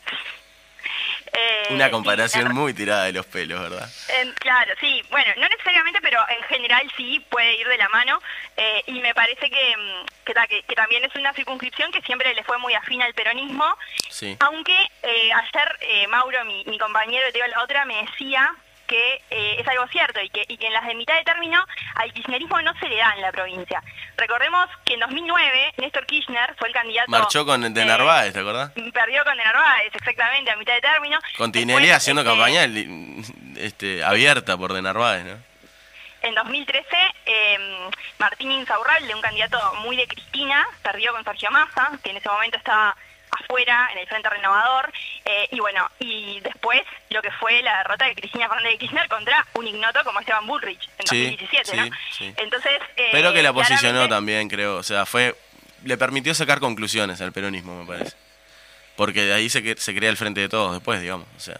[1.33, 3.88] eh, Una comparación muy tirada de los pelos, ¿verdad?
[4.09, 5.01] Eh, claro, sí.
[5.11, 8.20] Bueno, no necesariamente, pero en general sí puede ir de la mano.
[8.57, 12.35] eh, y me parece que, mm, que, que- que también es una circunscripción que siempre
[12.35, 13.64] le fue muy afín al peronismo.
[14.09, 14.37] Sí.
[14.40, 18.53] Aunque ayer eh, Mauro, mi, mi compañero de la otra, me decía
[18.90, 21.64] que eh, es algo cierto y que, y que en las de mitad de término
[21.94, 23.81] al kirchnerismo no se le da en la provincia.
[24.16, 27.09] Recordemos que en 2009 Néstor Kirchner fue el candidato...
[27.09, 28.72] Marchó con de eh, Narváez, ¿te acordás?
[28.92, 31.20] Perdió con de Narváez, exactamente, a mitad de término.
[31.38, 32.64] Con Tinelli haciendo este, campaña
[33.57, 35.38] este, abierta por de Narváez, ¿no?
[36.22, 36.87] En 2013,
[37.26, 37.59] eh,
[38.18, 42.59] Martín Insaurralde, un candidato muy de Cristina, perdió con Sergio Massa, que en ese momento
[42.59, 42.96] estaba
[43.50, 44.92] afuera en el Frente Renovador,
[45.24, 49.08] eh, y bueno, y después lo que fue la derrota de Cristina Fernández de Kirchner
[49.08, 51.96] contra un ignoto como Esteban Bullrich en Sí, 2017, sí, ¿no?
[52.16, 52.34] sí.
[52.36, 54.76] Entonces, eh, Pero que la posicionó también, creo.
[54.76, 55.34] O sea, fue
[55.84, 58.14] le permitió sacar conclusiones al peronismo, me parece.
[58.96, 61.26] Porque de ahí se, que- se crea el frente de todos después, digamos.
[61.36, 61.58] O sea,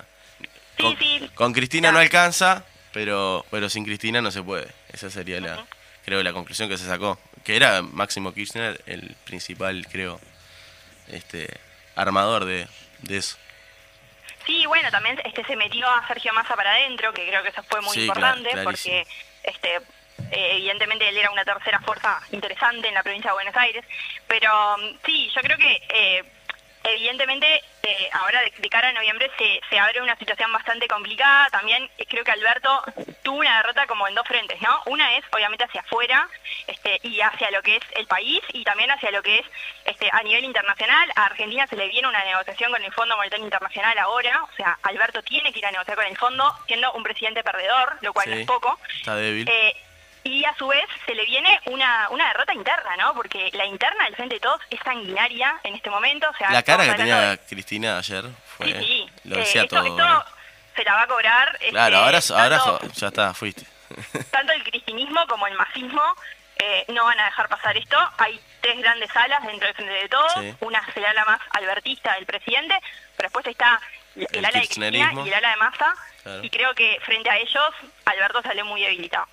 [0.79, 1.29] con, sí.
[1.35, 4.69] con Cristina no alcanza, pero, pero sin Cristina no se puede.
[4.93, 5.65] Esa sería la,
[6.05, 7.19] creo, la conclusión que se sacó.
[7.45, 10.21] Que era Máximo Kirchner el principal, creo,
[11.09, 11.49] este
[11.97, 12.69] armador de,
[13.03, 13.37] de eso.
[14.47, 17.63] Sí, bueno, también este se metió a Sergio Massa para adentro, que creo que eso
[17.65, 19.07] fue muy Sí, importante, porque
[19.43, 19.77] este
[20.33, 23.85] eh, evidentemente él era una tercera fuerza interesante en la provincia de Buenos Aires,
[24.27, 26.25] pero mm, sí, yo creo que eh,
[26.85, 31.49] evidentemente eh, ahora de, de cara a noviembre se, se abre una situación bastante complicada,
[31.51, 32.83] también eh, creo que Alberto
[33.23, 34.83] tuvo una derrota como en dos frentes, ¿no?
[34.87, 36.29] Una es obviamente hacia afuera
[36.67, 39.47] este, y hacia lo que es el país y también hacia lo que es
[39.85, 41.11] este, a nivel internacional.
[41.17, 44.79] A Argentina se le viene una negociación con el Fondo Monetario Internacional ahora, o sea,
[44.83, 48.31] Alberto tiene que ir a negociar con el fondo siendo un presidente perdedor, lo cual
[48.31, 48.79] no es poco.
[48.97, 49.49] Está débil.
[49.49, 49.77] Eh,
[50.25, 53.15] y a su vez se le viene una, una derrota interna, ¿no?
[53.15, 56.29] Porque la interna del Frente de Todos es sanguinaria en este momento.
[56.31, 59.11] O sea, la cara que tenía Cristina ayer de- fue, Sí, sí.
[59.25, 59.87] lo Eh, decía esto, todo.
[59.87, 60.25] esto ¿no?
[60.77, 61.59] se la va a cobrar.
[61.71, 63.65] Claro, este, ahora, ahora tanto- ya está, fuiste.
[64.31, 66.03] tanto el cristinismo como el masismo
[66.63, 67.97] eh, no van a dejar pasar esto.
[68.19, 70.33] Hay tres grandes alas dentro del Frente de Todos.
[70.35, 70.55] Sí.
[70.61, 72.79] Una será la más albertista del presidente,
[73.17, 73.81] pero después está
[74.17, 75.95] el, El ala de Cristina y el ala de Massa.
[76.23, 76.45] Claro.
[76.45, 77.71] Y creo que frente a ellos,
[78.05, 79.27] Alberto salió muy debilitado.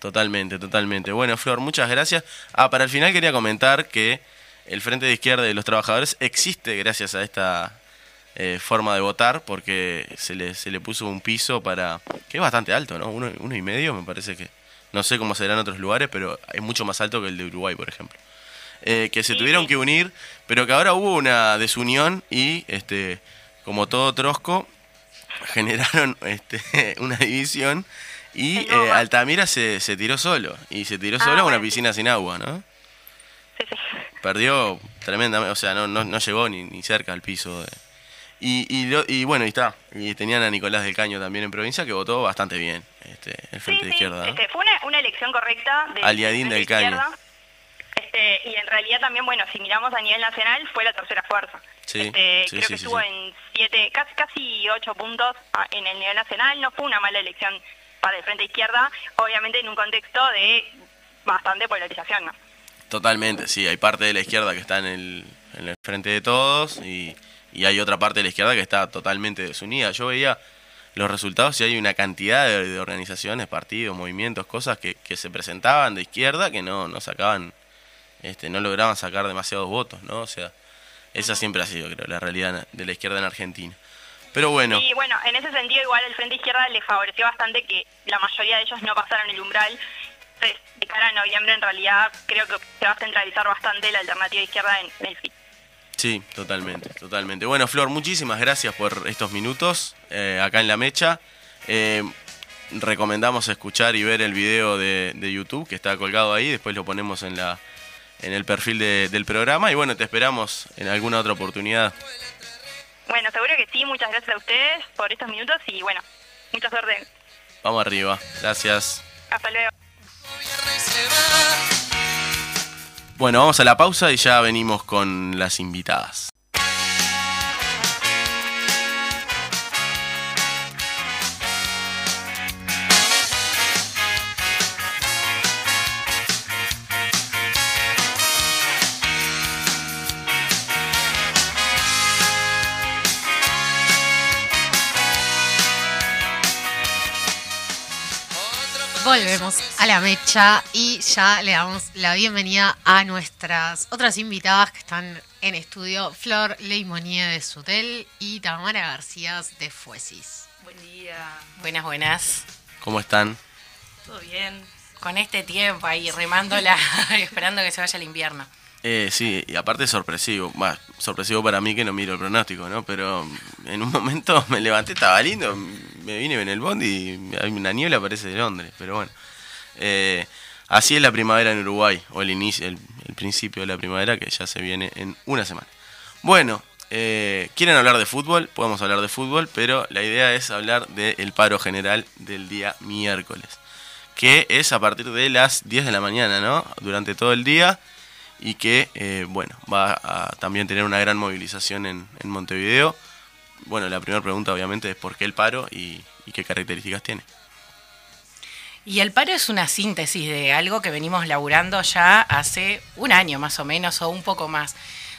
[0.00, 1.12] Totalmente, totalmente.
[1.12, 2.24] Bueno, Flor, muchas gracias.
[2.54, 4.20] Ah, para el final quería comentar que
[4.66, 7.78] el Frente de Izquierda de los Trabajadores existe gracias a esta
[8.34, 12.00] eh, forma de votar porque se le, se le puso un piso para...
[12.30, 13.10] que es bastante alto, ¿no?
[13.10, 14.48] Uno, uno y medio me parece que...
[14.92, 17.44] No sé cómo será en otros lugares, pero es mucho más alto que el de
[17.44, 18.18] Uruguay, por ejemplo.
[18.82, 20.10] Eh, que se tuvieron que unir,
[20.46, 23.20] pero que ahora hubo una desunión y, este,
[23.66, 24.66] como todo trosco,
[25.52, 27.84] generaron este, una división
[28.34, 30.56] y eh, Altamira se, se tiró solo.
[30.70, 32.62] Y se tiró Ah, solo a una bueno, piscina sin agua, ¿no?
[33.58, 33.76] Sí, sí.
[34.22, 37.62] Perdió tremendamente, o sea, no, no, no llegó ni, ni cerca al piso.
[37.62, 37.68] de-
[38.42, 39.74] y, y, lo- y bueno, y está.
[39.94, 43.60] Y tenían a Nicolás del Caño también en provincia que votó bastante bien este, el
[43.60, 44.16] Sí, Frente de Izquierda.
[44.24, 44.30] ¿no?
[44.30, 45.88] este, fue una, una elección correcta.
[45.94, 46.98] De, Aliadín de del Caño.
[47.96, 51.60] Este, y en realidad también, bueno, si miramos a nivel nacional, fue la tercera fuerza.
[51.84, 55.86] Sí, Este, sí, creo sí, que estuvo en siete, casi, casi ocho puntos ah, en
[55.86, 56.60] el nivel nacional.
[56.60, 57.52] No fue una mala elección
[58.00, 60.64] para el Frente Izquierda, obviamente en un contexto de
[61.24, 62.32] bastante polarización, ¿no?
[62.88, 63.68] Totalmente, sí.
[63.68, 67.16] Hay parte de la izquierda que está en el, en el frente de todos y,
[67.64, 69.90] hay otra parte de la izquierda que está totalmente desunida.
[69.92, 70.38] Yo veía
[70.94, 75.30] los resultados y hay una cantidad de, de organizaciones, partidos, movimientos, cosas que, que se
[75.30, 77.52] presentaban de izquierda que no, no sacaban,
[78.22, 80.20] este, no lograban sacar demasiados votos, ¿no?
[80.20, 80.52] O sea,
[81.14, 83.76] esa siempre ha sido, creo, la realidad de la izquierda en Argentina.
[84.32, 87.84] Pero bueno, Y bueno, en ese sentido igual el Frente Izquierda le favoreció bastante que
[88.06, 89.78] la mayoría de ellos no pasaron el umbral.
[90.34, 93.98] Entonces, de cara a noviembre en realidad creo que se va a centralizar bastante la
[93.98, 95.32] alternativa izquierda en, el FIT.
[95.96, 97.44] Sí, totalmente, totalmente.
[97.44, 101.20] Bueno, Flor, muchísimas gracias por estos minutos eh, acá en La Mecha.
[101.66, 102.02] Eh,
[102.70, 106.84] recomendamos escuchar y ver el video de, de YouTube que está colgado ahí, después lo
[106.84, 107.58] ponemos en la
[108.22, 111.92] en el perfil de- del programa y bueno, te esperamos en alguna otra oportunidad.
[113.10, 116.00] Bueno, seguro que sí, muchas gracias a ustedes por estos minutos y bueno,
[116.52, 117.08] mucha suerte.
[117.64, 119.02] Vamos arriba, gracias.
[119.30, 119.68] Hasta luego.
[123.16, 126.30] Bueno, vamos a la pausa y ya venimos con las invitadas.
[149.10, 154.78] Volvemos a la mecha y ya le damos la bienvenida a nuestras otras invitadas que
[154.78, 160.44] están en estudio, Flor Leimonier de Sutel y Tamara García de Fuesis.
[160.62, 161.16] Buen día.
[161.60, 162.44] Buenas, buenas.
[162.84, 163.36] ¿Cómo están?
[164.06, 164.64] ¿Todo bien?
[165.00, 166.78] Con este tiempo ahí remándola,
[167.18, 168.46] esperando que se vaya el invierno.
[168.82, 170.52] Eh, sí, y aparte es sorpresivo.
[170.98, 172.82] Sorpresivo para mí que no miro el pronóstico, ¿no?
[172.84, 173.26] Pero
[173.66, 175.54] en un momento me levanté, estaba lindo,
[176.04, 178.72] me vine en el bond y hay niebla, parece de Londres.
[178.78, 179.10] Pero bueno,
[179.76, 180.26] Eh,
[180.68, 184.18] así es la primavera en Uruguay, o el inicio, el, el principio de la primavera
[184.18, 185.66] que ya se viene en una semana.
[186.22, 188.48] Bueno, eh, ¿quieren hablar de fútbol?
[188.48, 193.60] Podemos hablar de fútbol, pero la idea es hablar del paro general del día miércoles,
[194.16, 196.64] que es a partir de las 10 de la mañana, ¿no?
[196.80, 197.78] Durante todo el día
[198.40, 202.96] y que, eh, bueno, va a también tener una gran movilización en, Montevideo.
[203.66, 207.22] Bueno, la primera pregunta obviamente es por qué el paro y, y qué características tiene.
[208.86, 213.38] Y el paro es una síntesis de algo que venimos laburando ya hace un año
[213.38, 214.74] más o menos o un poco más.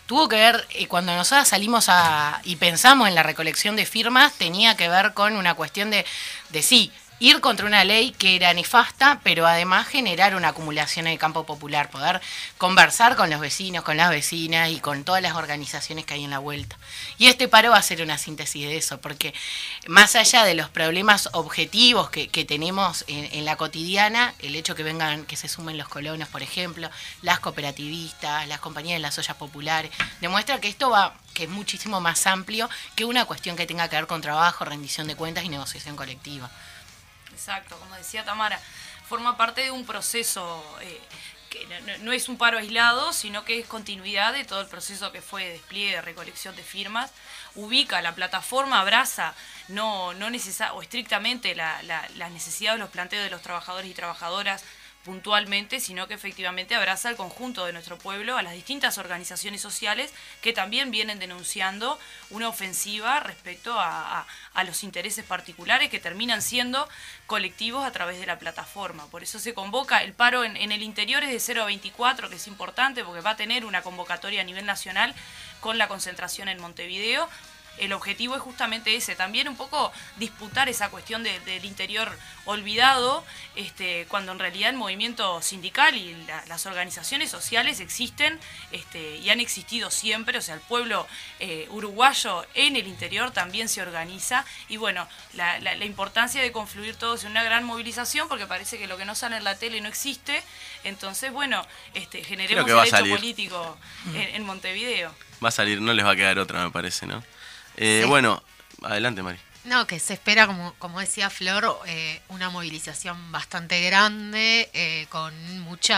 [0.08, 4.34] Tuvo que ver, eh, cuando nosotros salimos a, y pensamos en la recolección de firmas,
[4.34, 6.06] tenía que ver con una cuestión de,
[6.50, 11.14] de sí, ir contra una ley que era nefasta, pero además generar una acumulación en
[11.14, 12.20] el campo popular, poder
[12.58, 16.32] conversar con los vecinos, con las vecinas y con todas las organizaciones que hay en
[16.32, 16.80] la vuelta.
[17.20, 19.36] Y este paro va a ser una síntesis de eso, porque
[19.86, 24.74] más allá de los problemas objetivos que, que tenemos en, en la cotidiana, el hecho
[24.74, 26.90] que vengan, que se sumen los colonos, por ejemplo,
[27.22, 32.02] las cooperativistas, las compañías de las ollas populares, demuestra que esto va que es muchísimo
[32.02, 35.50] más amplio que una cuestión que tenga que ver con trabajo, rendición de cuentas y
[35.50, 36.50] negociación colectiva.
[37.42, 38.60] Exacto, como decía Tamara,
[39.10, 41.02] forma parte de un proceso eh,
[41.50, 41.66] que
[42.02, 45.46] no, es un paro aislado, sino que es continuidad de todo el proceso que fue
[45.46, 47.10] de despliegue, de recolección de firmas.
[47.56, 49.34] Ubica la plataforma, abraza
[49.70, 53.90] no, no necesa- o estrictamente la, la, las necesidades de los planteos de los trabajadores
[53.90, 54.64] y trabajadoras
[55.04, 60.14] puntualmente, sino que efectivamente abraza al conjunto de nuestro pueblo, a las distintas organizaciones sociales
[60.42, 64.26] que también vienen denunciando una ofensiva respecto a,
[64.66, 66.88] los intereses particulares que terminan siendo
[67.26, 69.08] colectivos a través de la plataforma.
[69.08, 72.30] Por eso se convoca el paro en, en el interior es de 0 a 24,
[72.30, 75.16] que es importante porque va a tener una convocatoria a nivel nacional
[75.60, 77.28] con la concentración en Montevideo.
[77.82, 82.16] El objetivo es justamente ese, también un poco disputar esa cuestión de- del interior
[82.46, 83.24] olvidado,
[83.56, 88.40] este, cuando en realidad el movimiento sindical y la- las organizaciones sociales existen
[88.72, 91.08] este, y han existido siempre, o sea, el pueblo
[91.40, 96.52] eh, uruguayo en el interior también se organiza y bueno, la, la- la importancia de
[96.52, 99.58] confluir todos en una gran movilización, porque parece que lo que no sale en la
[99.58, 100.44] tele no existe,
[100.84, 103.16] entonces bueno, este, generemos el hecho salir.
[103.16, 103.78] político
[104.14, 105.14] en, en Montevideo.
[105.44, 107.24] Va a salir, no les va a quedar otra, me parece, ¿no?
[107.78, 108.10] Eh, Sí.
[108.10, 108.42] Bueno,
[108.84, 109.40] adelante, Mari.
[109.64, 115.34] No, que se espera, como, como decía Flor, eh, una movilización bastante grande, eh, con
[115.60, 115.94] mucho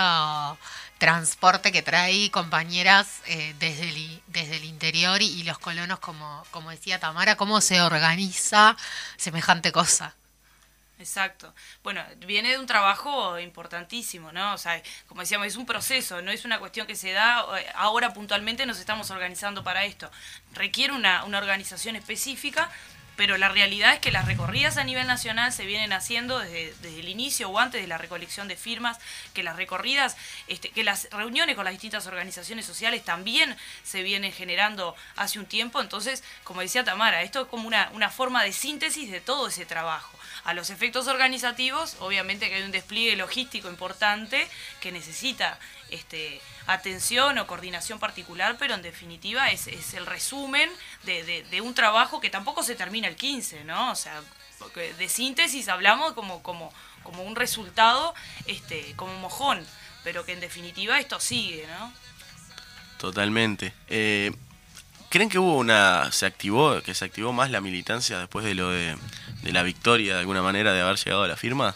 [0.98, 6.46] transporte que trae compañeras eh, desde, el, desde el interior y, y los colonos, como,
[6.52, 8.76] como decía Tamara, cómo se organiza
[9.18, 10.14] semejante cosa.
[11.00, 11.54] Exacto.
[11.84, 14.54] Bueno, viene de un trabajo importantísimo, ¿no?
[14.54, 17.66] O sea, como decíamos, es un proceso, no es una cuestión que se da, eh,
[17.76, 20.10] ahora puntualmente nos estamos organizando para esto.
[20.54, 22.70] Requiere una, una organización específica,
[23.16, 27.00] pero la realidad es que las recorridas a nivel nacional se vienen haciendo desde, desde
[27.00, 28.98] el inicio o antes de la recolección de firmas,
[29.34, 30.16] que las recorridas,
[30.48, 35.46] este, que las reuniones con las distintas organizaciones sociales también se vienen generando hace un
[35.46, 35.82] tiempo.
[35.82, 39.66] Entonces, como decía Tamara, esto es como una, una forma de síntesis de todo ese
[39.66, 40.18] trabajo.
[40.46, 44.48] A los efectos organizativos, obviamente que hay un despliegue logístico importante
[44.82, 45.58] que necesita
[45.90, 50.70] este, atención o coordinación particular, pero en definitiva es, el resumen
[51.04, 53.92] de, un trabajo que tampoco se termina el 15, ¿no?
[53.92, 54.22] O sea,
[54.76, 58.14] de síntesis hablamos como un resultado,
[58.46, 59.66] este, como mojón,
[60.04, 61.94] pero que en definitiva esto sigue, ¿no?
[63.04, 63.74] Totalmente.
[63.90, 64.32] Eh,
[65.14, 66.12] ¿Creen que hubo una.
[66.12, 68.98] se activó, que se activó más la militancia después de lo de,
[69.44, 71.76] la victoria, de alguna manera, de haber llegado a la firma?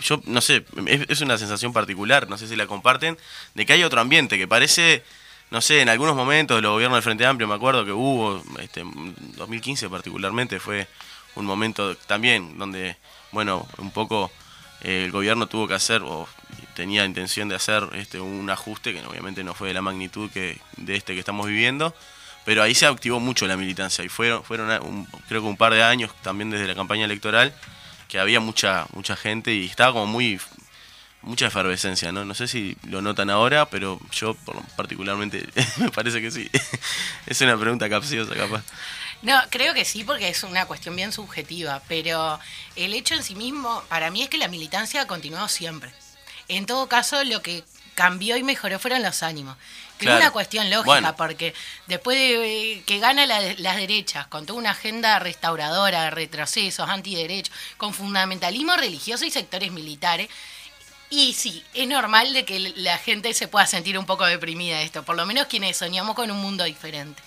[0.00, 3.16] Yo no sé, es, una sensación particular, no sé si la comparten,
[3.54, 5.04] de que hay otro ambiente que parece,
[5.52, 8.80] no sé, en algunos momentos los gobiernos del Frente Amplio, me acuerdo que hubo, este,
[8.80, 10.88] en 2015 particularmente, fue
[11.36, 12.96] un momento también donde,
[13.30, 14.32] bueno, un poco
[14.80, 16.26] eh, el gobierno tuvo que hacer, o
[16.74, 20.58] tenía intención de hacer este, un ajuste, que obviamente no fue de la magnitud que
[20.78, 21.94] de este que estamos viviendo,
[22.44, 25.82] pero ahí se activó mucho la militancia y fueron, fueron creo que un par de
[25.82, 27.54] años también desde la campaña electoral
[28.08, 30.38] que había mucha mucha gente y estaba como muy
[31.22, 32.24] mucha efervescencia, ¿no?
[32.24, 34.36] No sé si lo notan ahora, pero yo
[34.76, 35.46] particularmente
[35.78, 36.50] me parece que sí.
[37.26, 38.64] es una pregunta capciosa, capaz.
[39.22, 42.40] No, creo que sí, porque es una cuestión bien subjetiva, pero
[42.74, 45.92] el hecho en sí mismo, para mí es que la militancia ha continuado siempre.
[46.48, 47.62] En todo caso, lo que
[47.94, 49.56] cambió y mejoró fueron los ánimos.
[50.06, 50.18] Claro.
[50.18, 51.16] es una cuestión lógica, Bueno.
[51.16, 51.54] porque
[51.86, 56.88] después de eh, que gana la- las derechas, con toda una agenda restauradora, de retrocesos,
[56.88, 60.28] antiderechos, con fundamentalismo religioso y sectores militares,
[61.10, 64.84] y sí, es normal de que la gente se pueda sentir un poco deprimida de
[64.84, 67.22] esto, por lo menos quienes soñamos con un mundo diferente.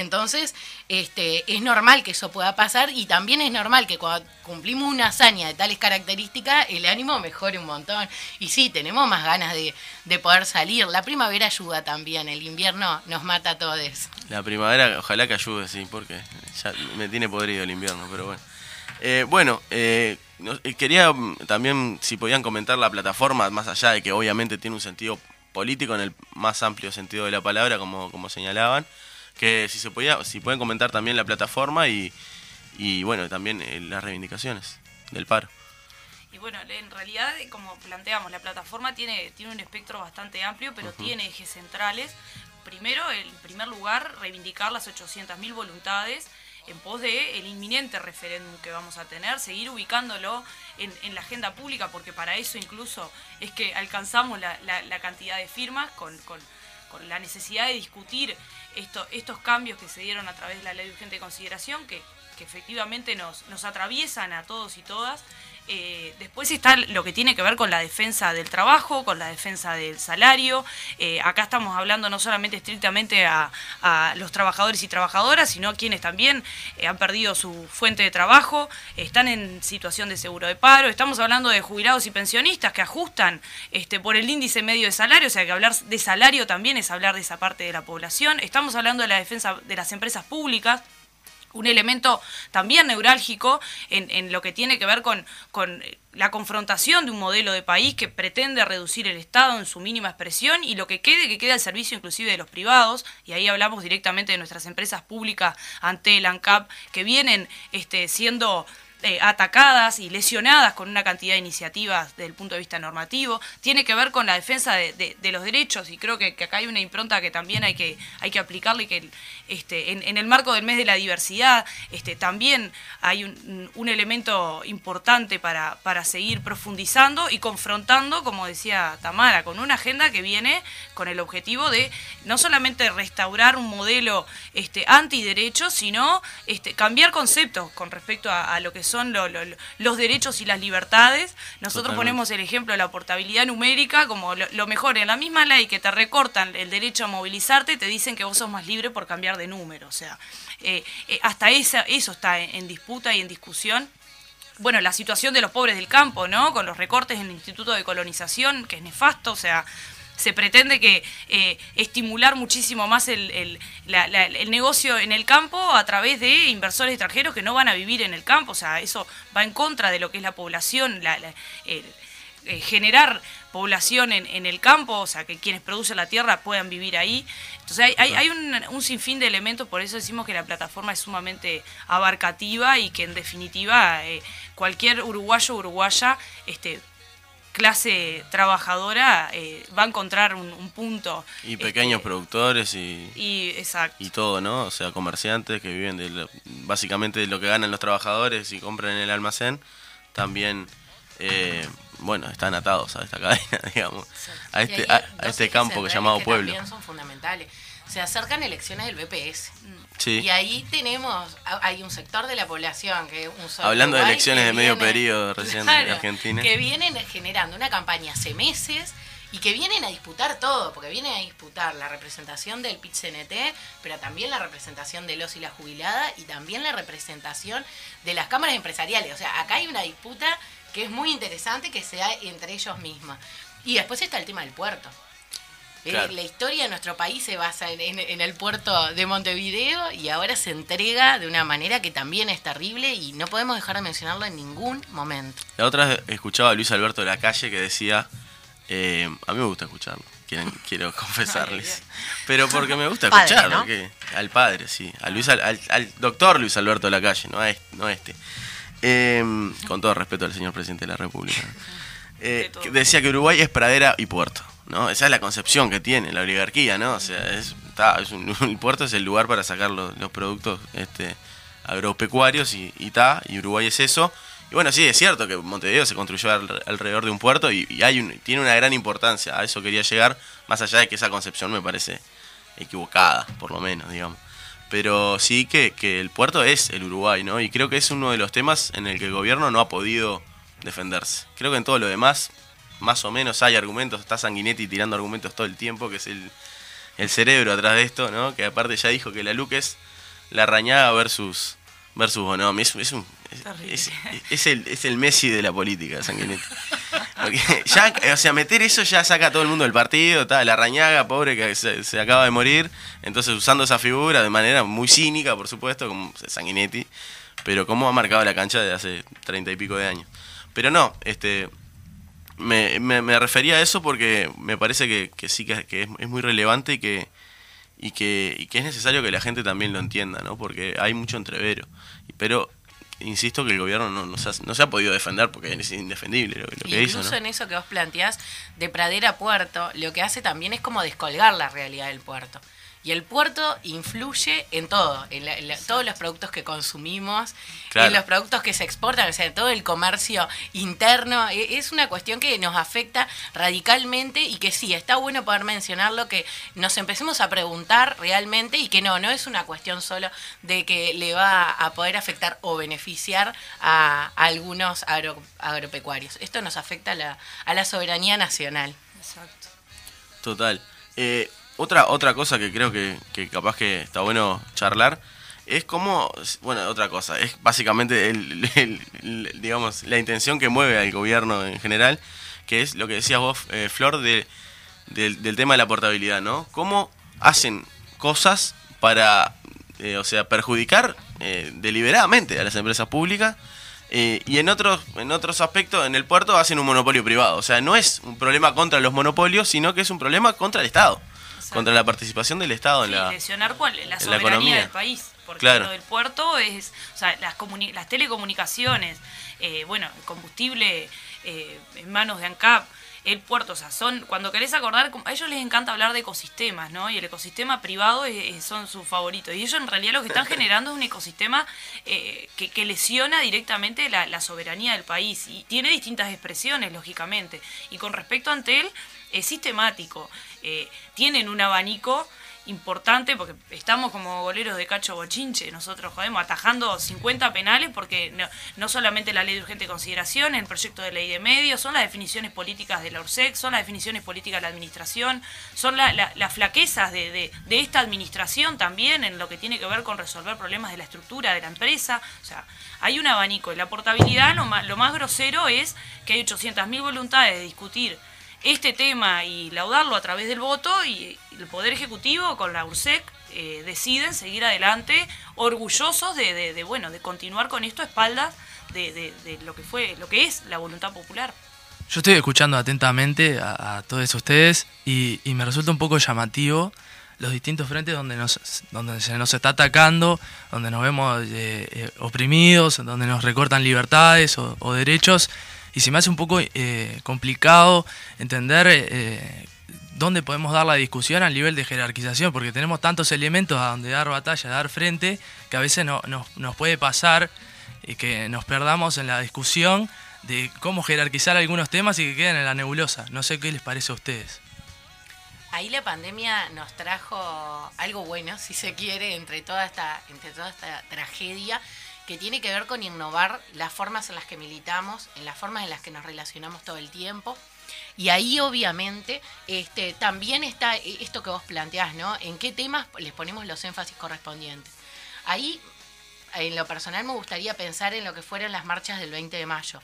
[0.00, 0.54] Entonces,
[0.88, 5.08] este, es normal que eso pueda pasar y también es normal que cuando cumplimos una
[5.08, 8.08] hazaña de tales características, el ánimo mejore un montón.
[8.38, 10.86] Y sí, tenemos más ganas de, de poder salir.
[10.86, 13.76] La primavera ayuda también, el invierno nos mata a todos.
[14.28, 16.20] La primavera, ojalá que ayude, sí, porque
[16.62, 18.40] ya me tiene podrido el invierno, pero bueno.
[19.00, 20.16] Eh, bueno, eh,
[20.64, 24.74] eh, quería mm, también si podían comentar la plataforma, más allá de que obviamente tiene
[24.74, 25.18] un sentido
[25.52, 28.86] político en el más amplio sentido de la palabra, como, como señalaban,
[29.38, 32.12] que si se podía, si pueden comentar también la plataforma y,
[32.78, 34.78] y bueno, también eh, las reivindicaciones
[35.10, 35.48] del paro.
[36.32, 40.74] Y bueno, en realidad, eh, como planteamos, la plataforma tiene, tiene un espectro bastante amplio,
[40.74, 42.12] pero tiene ejes centrales.
[42.64, 46.26] Primero, en primer lugar, reivindicar las 800.000 voluntades
[46.66, 50.42] en pos de el inminente referéndum que vamos a tener, seguir ubicándolo
[50.78, 54.98] en, en la agenda pública, porque para eso incluso es que alcanzamos la, la- la
[54.98, 56.40] cantidad de firmas con, con-
[56.90, 58.36] con la necesidad de discutir
[58.76, 62.02] esto- estos cambios que se dieron a través de la ley de urgente consideración, que,
[62.38, 65.24] efectivamente nos atraviesan a todos y todas.
[65.68, 69.28] Eh, después está lo que tiene que ver con la defensa del trabajo, con la
[69.28, 70.64] defensa del salario.
[70.98, 73.50] Eh, acá estamos hablando no solamente estrictamente a,
[74.16, 76.42] los trabajadores y trabajadoras, sino a quienes también
[76.76, 80.88] eh, han perdido su fuente de trabajo, están en situación de seguro de paro.
[80.88, 85.28] Estamos hablando de jubilados y pensionistas que ajustan este, por el índice medio de salario,
[85.28, 88.40] o sea que hablar de salario también es hablar de esa parte de la población.
[88.40, 90.82] Estamos hablando de la defensa de las empresas públicas
[91.56, 92.20] un elemento
[92.50, 93.60] también neurálgico
[93.90, 97.94] en, lo que tiene que ver con, con la confrontación de un modelo de país
[97.94, 101.52] que pretende reducir el Estado en su mínima expresión y lo que quede, que quede
[101.52, 106.16] al servicio inclusive de los privados, y ahí hablamos directamente de nuestras empresas públicas ante
[106.16, 108.66] el ANCAP, que vienen este, siendo
[109.06, 113.40] eh, atacadas y lesionadas con una cantidad de iniciativas desde el punto de vista normativo,
[113.60, 116.80] tiene que ver con la defensa de, los derechos y creo que, acá hay una
[116.80, 119.08] impronta que también hay que, hay que aplicarle que
[119.46, 125.38] este, en, el marco del mes de la diversidad este, también hay un, elemento importante
[125.38, 130.60] para, para seguir profundizando y confrontando, como decía Tamara, con una agenda que viene
[130.94, 131.92] con el objetivo de
[132.24, 138.58] no solamente restaurar un modelo este, antiderechos, sino este, cambiar conceptos con respecto a, a
[138.58, 141.34] lo que son lo- lo- los derechos y las libertades.
[141.60, 141.96] Nosotros Totalmente.
[141.96, 144.98] ponemos el ejemplo de la portabilidad numérica como lo, lo mejor.
[144.98, 148.38] En la misma ley que te recortan el derecho a movilizarte, te dicen que vos
[148.38, 149.88] sos más libre por cambiar de número.
[149.88, 150.18] O sea,
[150.62, 153.88] eh, eh, hasta esa, eso está en, en disputa y en discusión
[154.58, 156.54] bueno, la situación de los pobres del campo, ¿no?
[156.54, 159.66] Con los recortes en el Instituto de Colonización, que es nefasto, o sea,
[160.16, 163.58] se pretende que eh, estimular muchísimo más el, el-
[164.50, 168.14] negocio en el campo a través de inversores extranjeros que no van a vivir en
[168.14, 169.06] el campo, o sea, eso
[169.36, 171.18] va en contra de lo que es la población, la-
[171.66, 171.82] eh,
[172.60, 176.96] generar población en, en el campo, o sea, que quienes producen la tierra puedan vivir
[176.96, 177.26] ahí.
[177.54, 181.64] Entonces hay, hay, un sinfín de elementos, por eso decimos que la plataforma es sumamente
[181.88, 184.22] abarcativa y que en definitiva eh,
[184.54, 186.80] cualquier uruguayo o uruguaya, este,
[187.56, 191.24] clase trabajadora, eh, va a encontrar un, un punto.
[191.42, 193.96] Y este, pequeños productores y, Y exacto.
[193.98, 194.64] y todo, ¿no?
[194.64, 196.28] O sea, comerciantes que viven de lo-
[196.66, 199.58] básicamente de lo que ganan los trabajadores y compran en el almacén,
[200.12, 200.66] también,
[201.18, 201.66] eh,
[202.00, 204.06] bueno, están atados a esta cadena, digamos,
[204.52, 206.52] a este, ahí a, este campo que llamado que pueblo.
[206.52, 207.48] También son fundamentales.
[207.88, 209.52] Se acercan elecciones del BPS.
[209.98, 210.20] Sí.
[210.20, 214.52] Y ahí tenemos, hay un sector de la población que un Hablando de elecciones de
[214.52, 216.42] medio viene- periodo recién Claro, de Argentina.
[216.42, 218.92] Que vienen generando una campaña hace meses
[219.32, 223.98] y que vienen a disputar todo, porque vienen a disputar la representación del PIT-CNT, pero
[223.98, 227.64] también la representación de los y la jubilada y también la representación
[228.04, 229.12] de las cámaras empresariales.
[229.12, 230.26] O sea, acá hay una disputa
[230.72, 233.18] que es muy interesante que se da entre ellos mismos.
[233.64, 234.88] Y después está el tema del puerto.
[235.90, 236.12] Claro.
[236.12, 240.08] La historia de nuestro país se basa en, en- en el puerto de Montevideo y
[240.08, 243.82] ahora se entrega de una manera que también es terrible y no podemos dejar de
[243.82, 245.42] mencionarlo en ningún momento.
[245.56, 248.08] La otra vez escuchaba a Luis Alberto de la calle que decía,
[248.68, 250.02] eh, a mí me gusta escucharlo,
[250.68, 251.82] quiero confesarles,
[252.26, 253.66] pero porque me gusta Padre, escucharlo, ¿no?
[253.66, 257.28] que- al padre, sí, a Luis, al, al- al doctor Luis Alberto de la calle,
[257.30, 257.76] no a este.
[257.76, 258.14] No a este.
[258.82, 259.24] Eh,
[259.66, 261.42] con todo respeto al señor presidente de la República.
[262.18, 264.90] Eh, decía que Uruguay es pradera y puerto, ¿no?
[264.90, 266.94] Esa es la concepción que tiene la oligarquía, ¿no?
[266.94, 270.60] O sea, es, está, es un- el puerto es el lugar para sacar los, productos
[270.72, 271.16] este,
[271.64, 272.92] agropecuarios y, y
[273.28, 274.12] y Uruguay es eso.
[274.50, 277.66] Y bueno, sí, es cierto que Montevideo se construyó al- alrededor de un puerto y,
[277.82, 279.38] hay un, tiene una gran importancia.
[279.38, 282.00] A eso quería llegar, más allá de que esa concepción me parece
[282.56, 284.18] equivocada, por lo menos, digamos.
[284.70, 287.40] Pero sí que, que el puerto es el Uruguay, ¿no?
[287.40, 289.68] Y creo que es uno de los temas en el que el gobierno no ha
[289.68, 290.22] podido
[290.62, 291.26] defenderse.
[291.36, 292.30] Creo que en todo lo demás,
[292.80, 294.00] más o menos hay argumentos.
[294.00, 296.30] Está Sanguinetti tirando argumentos todo el tiempo, que es el,
[296.98, 298.34] el cerebro atrás de esto, ¿no?
[298.34, 299.76] Que aparte ya dijo que la Luque es
[300.30, 301.56] la rañada versus,
[301.94, 302.62] versus Bonomi.
[302.62, 303.06] Es, es un...
[304.30, 306.42] Es, el, es el Messi de la política, Sanguinetti.
[307.64, 310.54] Ya, o sea, meter eso ya saca a todo el mundo del partido, está la
[310.54, 312.70] rañaga, pobre que se, se acaba de morir.
[313.02, 316.86] Entonces, usando esa figura de manera muy cínica, por supuesto, como Sanguinetti,
[317.42, 320.06] pero cómo ha marcado la cancha de hace treinta y pico de años.
[320.54, 321.48] Pero no, este
[322.38, 325.88] me, me- me refería a eso porque me parece que, que sí que, que es,
[325.98, 327.08] es muy relevante y que,
[327.78, 330.36] y, que, y que es necesario que la gente también lo entienda, ¿no?
[330.38, 331.66] Porque hay mucho entrevero.
[332.16, 332.50] Pero
[333.00, 335.70] insisto que el gobierno no, no se, ha, no se ha podido defender porque es
[335.72, 337.16] indefendible lo, lo que hizo, Incluso ¿no?
[337.18, 338.18] en eso que vos planteás
[338.56, 342.40] de pradera a puerto, lo que hace también es como descolgar la realidad del puerto.
[342.86, 347.34] Y el puerto influye en todo, en, la- en la- todos los productos que consumimos,
[347.70, 347.88] Claro.
[347.88, 351.28] en los productos que se exportan, o sea, todo el comercio interno.
[351.30, 356.06] E- Es una cuestión que nos afecta radicalmente y que sí, está bueno poder mencionarlo,
[356.06, 356.24] que
[356.54, 360.08] nos empecemos a preguntar realmente y que no, no es una cuestión solo
[360.42, 366.18] de que le va a poder afectar o beneficiar a, a algunos agro- agropecuarios.
[366.20, 368.76] Esto nos afecta a la, a la soberanía nacional.
[368.98, 369.48] Exacto.
[370.22, 370.62] Total.
[370.96, 372.98] Eh, otra, otra cosa que creo que,
[373.30, 375.00] capaz que está bueno charlar
[375.46, 381.46] es como, bueno, otra cosa, es básicamente el, digamos, la intención que mueve al gobierno
[381.46, 382.00] en general,
[382.46, 384.26] que es lo que decías vos, eh, Flor, de,
[384.88, 386.46] del, del tema de la portabilidad, ¿no?
[386.50, 386.90] ¿Cómo
[387.20, 387.64] hacen
[387.98, 389.34] cosas para,
[389.78, 393.36] eh, o sea, perjudicar eh, deliberadamente a las empresas públicas?
[393.90, 397.36] Eh, y en otros, en otros aspectos, en el puerto hacen un monopolio privado.
[397.36, 400.60] O sea, no es un problema contra los monopolios, sino que es un problema contra
[400.60, 401.00] el Estado.
[401.54, 403.10] Contra la participación del Estado en la...
[403.10, 404.56] lesionar cuál, la la soberanía economía.
[404.60, 405.10] del país.
[405.26, 405.64] porque Claro.
[405.64, 407.34] lo del puerto es, o sea, las,
[407.74, 408.98] las telecomunicaciones,
[409.40, 410.88] eh, bueno, el combustible
[411.24, 412.66] eh, en manos de ANCAP,
[413.04, 416.72] el puerto, o sea, son, cuando querés acordar, a ellos les encanta hablar de ecosistemas,
[416.72, 416.90] ¿no?
[416.90, 419.32] Y el ecosistema privado es- es- son sus favoritos.
[419.32, 421.46] Y ellos en realidad lo que están generando es un ecosistema
[421.84, 425.28] eh, que, que lesiona directamente la, la soberanía del país.
[425.28, 427.40] Y tiene distintas expresiones, lógicamente.
[427.70, 428.68] Y con respecto a Antel,
[429.12, 430.10] es sistemático.
[430.48, 432.08] Eh, tienen un abanico
[432.46, 438.28] importante porque estamos como goleros de cacho bochinche, nosotros jodemos atajando 50 penales porque no,
[438.56, 441.82] no solamente la ley de urgente consideración, el proyecto de ley de medios, son las
[441.82, 445.20] definiciones políticas de la URSEC, son las definiciones políticas de la administración,
[445.56, 449.58] son la- la- las flaquezas de, de- de esta administración también en lo que tiene
[449.58, 452.44] que ver con resolver problemas de la estructura de la empresa, o sea,
[452.80, 455.74] hay un abanico y la portabilidad lo más, lo más grosero es
[456.04, 457.98] que hay 800.000 voluntades de discutir
[458.46, 463.02] este tema y laudarlo a través del voto y el Poder Ejecutivo con la URSEC
[463.32, 468.34] eh, deciden seguir adelante orgullosos de, de- de, bueno de continuar con esto a espaldas
[468.72, 468.92] de,
[469.24, 471.34] de- lo que fue lo que es la voluntad popular.
[471.90, 476.72] Yo estoy escuchando atentamente a, a todos ustedes y, me resulta un poco llamativo
[477.18, 478.38] los distintos frentes donde, nos,
[478.72, 480.20] donde se nos está atacando,
[480.50, 485.30] donde nos vemos eh, eh, oprimidos, donde nos recortan libertades o derechos.
[485.76, 487.84] Y se me hace un poco eh, complicado
[488.18, 489.46] entender eh,
[489.92, 493.90] dónde podemos dar la discusión al nivel de jerarquización, porque tenemos tantos elementos a donde
[493.90, 495.20] dar batalla, dar frente,
[495.50, 497.28] que a veces no, nos, puede pasar
[497.82, 499.90] y que nos perdamos en la discusión
[500.22, 503.04] de cómo jerarquizar algunos temas y que queden en la nebulosa.
[503.10, 504.40] No sé qué les parece a ustedes.
[505.52, 510.48] Ahí la pandemia nos trajo algo bueno, si se quiere, entre toda esta, entre toda
[510.48, 511.60] esta tragedia,
[512.06, 515.64] que tiene que ver con innovar las formas en las que militamos, en las formas
[515.64, 517.36] en las que nos relacionamos todo el tiempo.
[517.96, 522.16] Y ahí obviamente este, también está esto que vos planteás, ¿no?
[522.20, 524.72] En qué temas les ponemos los énfasis correspondientes.
[525.24, 525.60] Ahí,
[526.34, 529.46] en lo personal, me gustaría pensar en lo que fueron las marchas del 20 de
[529.46, 529.80] mayo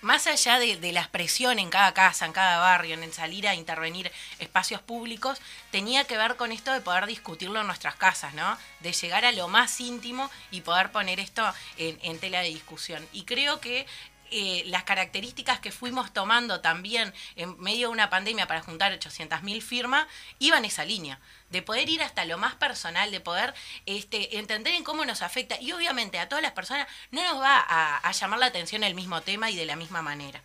[0.00, 3.48] más allá de, de la expresión en cada casa, en cada barrio, en el salir
[3.48, 5.40] a intervenir espacios públicos,
[5.70, 8.56] tenía que ver con esto de poder discutirlo en nuestras casas, ¿no?
[8.80, 13.06] De llegar a lo más íntimo y poder poner esto en, en tela de discusión.
[13.12, 13.86] Y creo que
[14.30, 19.60] eh, las características que fuimos tomando también en medio de una pandemia para juntar 800.000
[19.60, 20.06] firmas
[20.38, 21.20] iban esa línea
[21.50, 23.54] de poder ir hasta lo más personal, de poder
[23.86, 25.60] este, entender en cómo nos afecta.
[25.60, 28.94] Y obviamente a todas las personas no nos va a, a llamar la atención el
[28.94, 30.42] mismo tema y de la misma manera.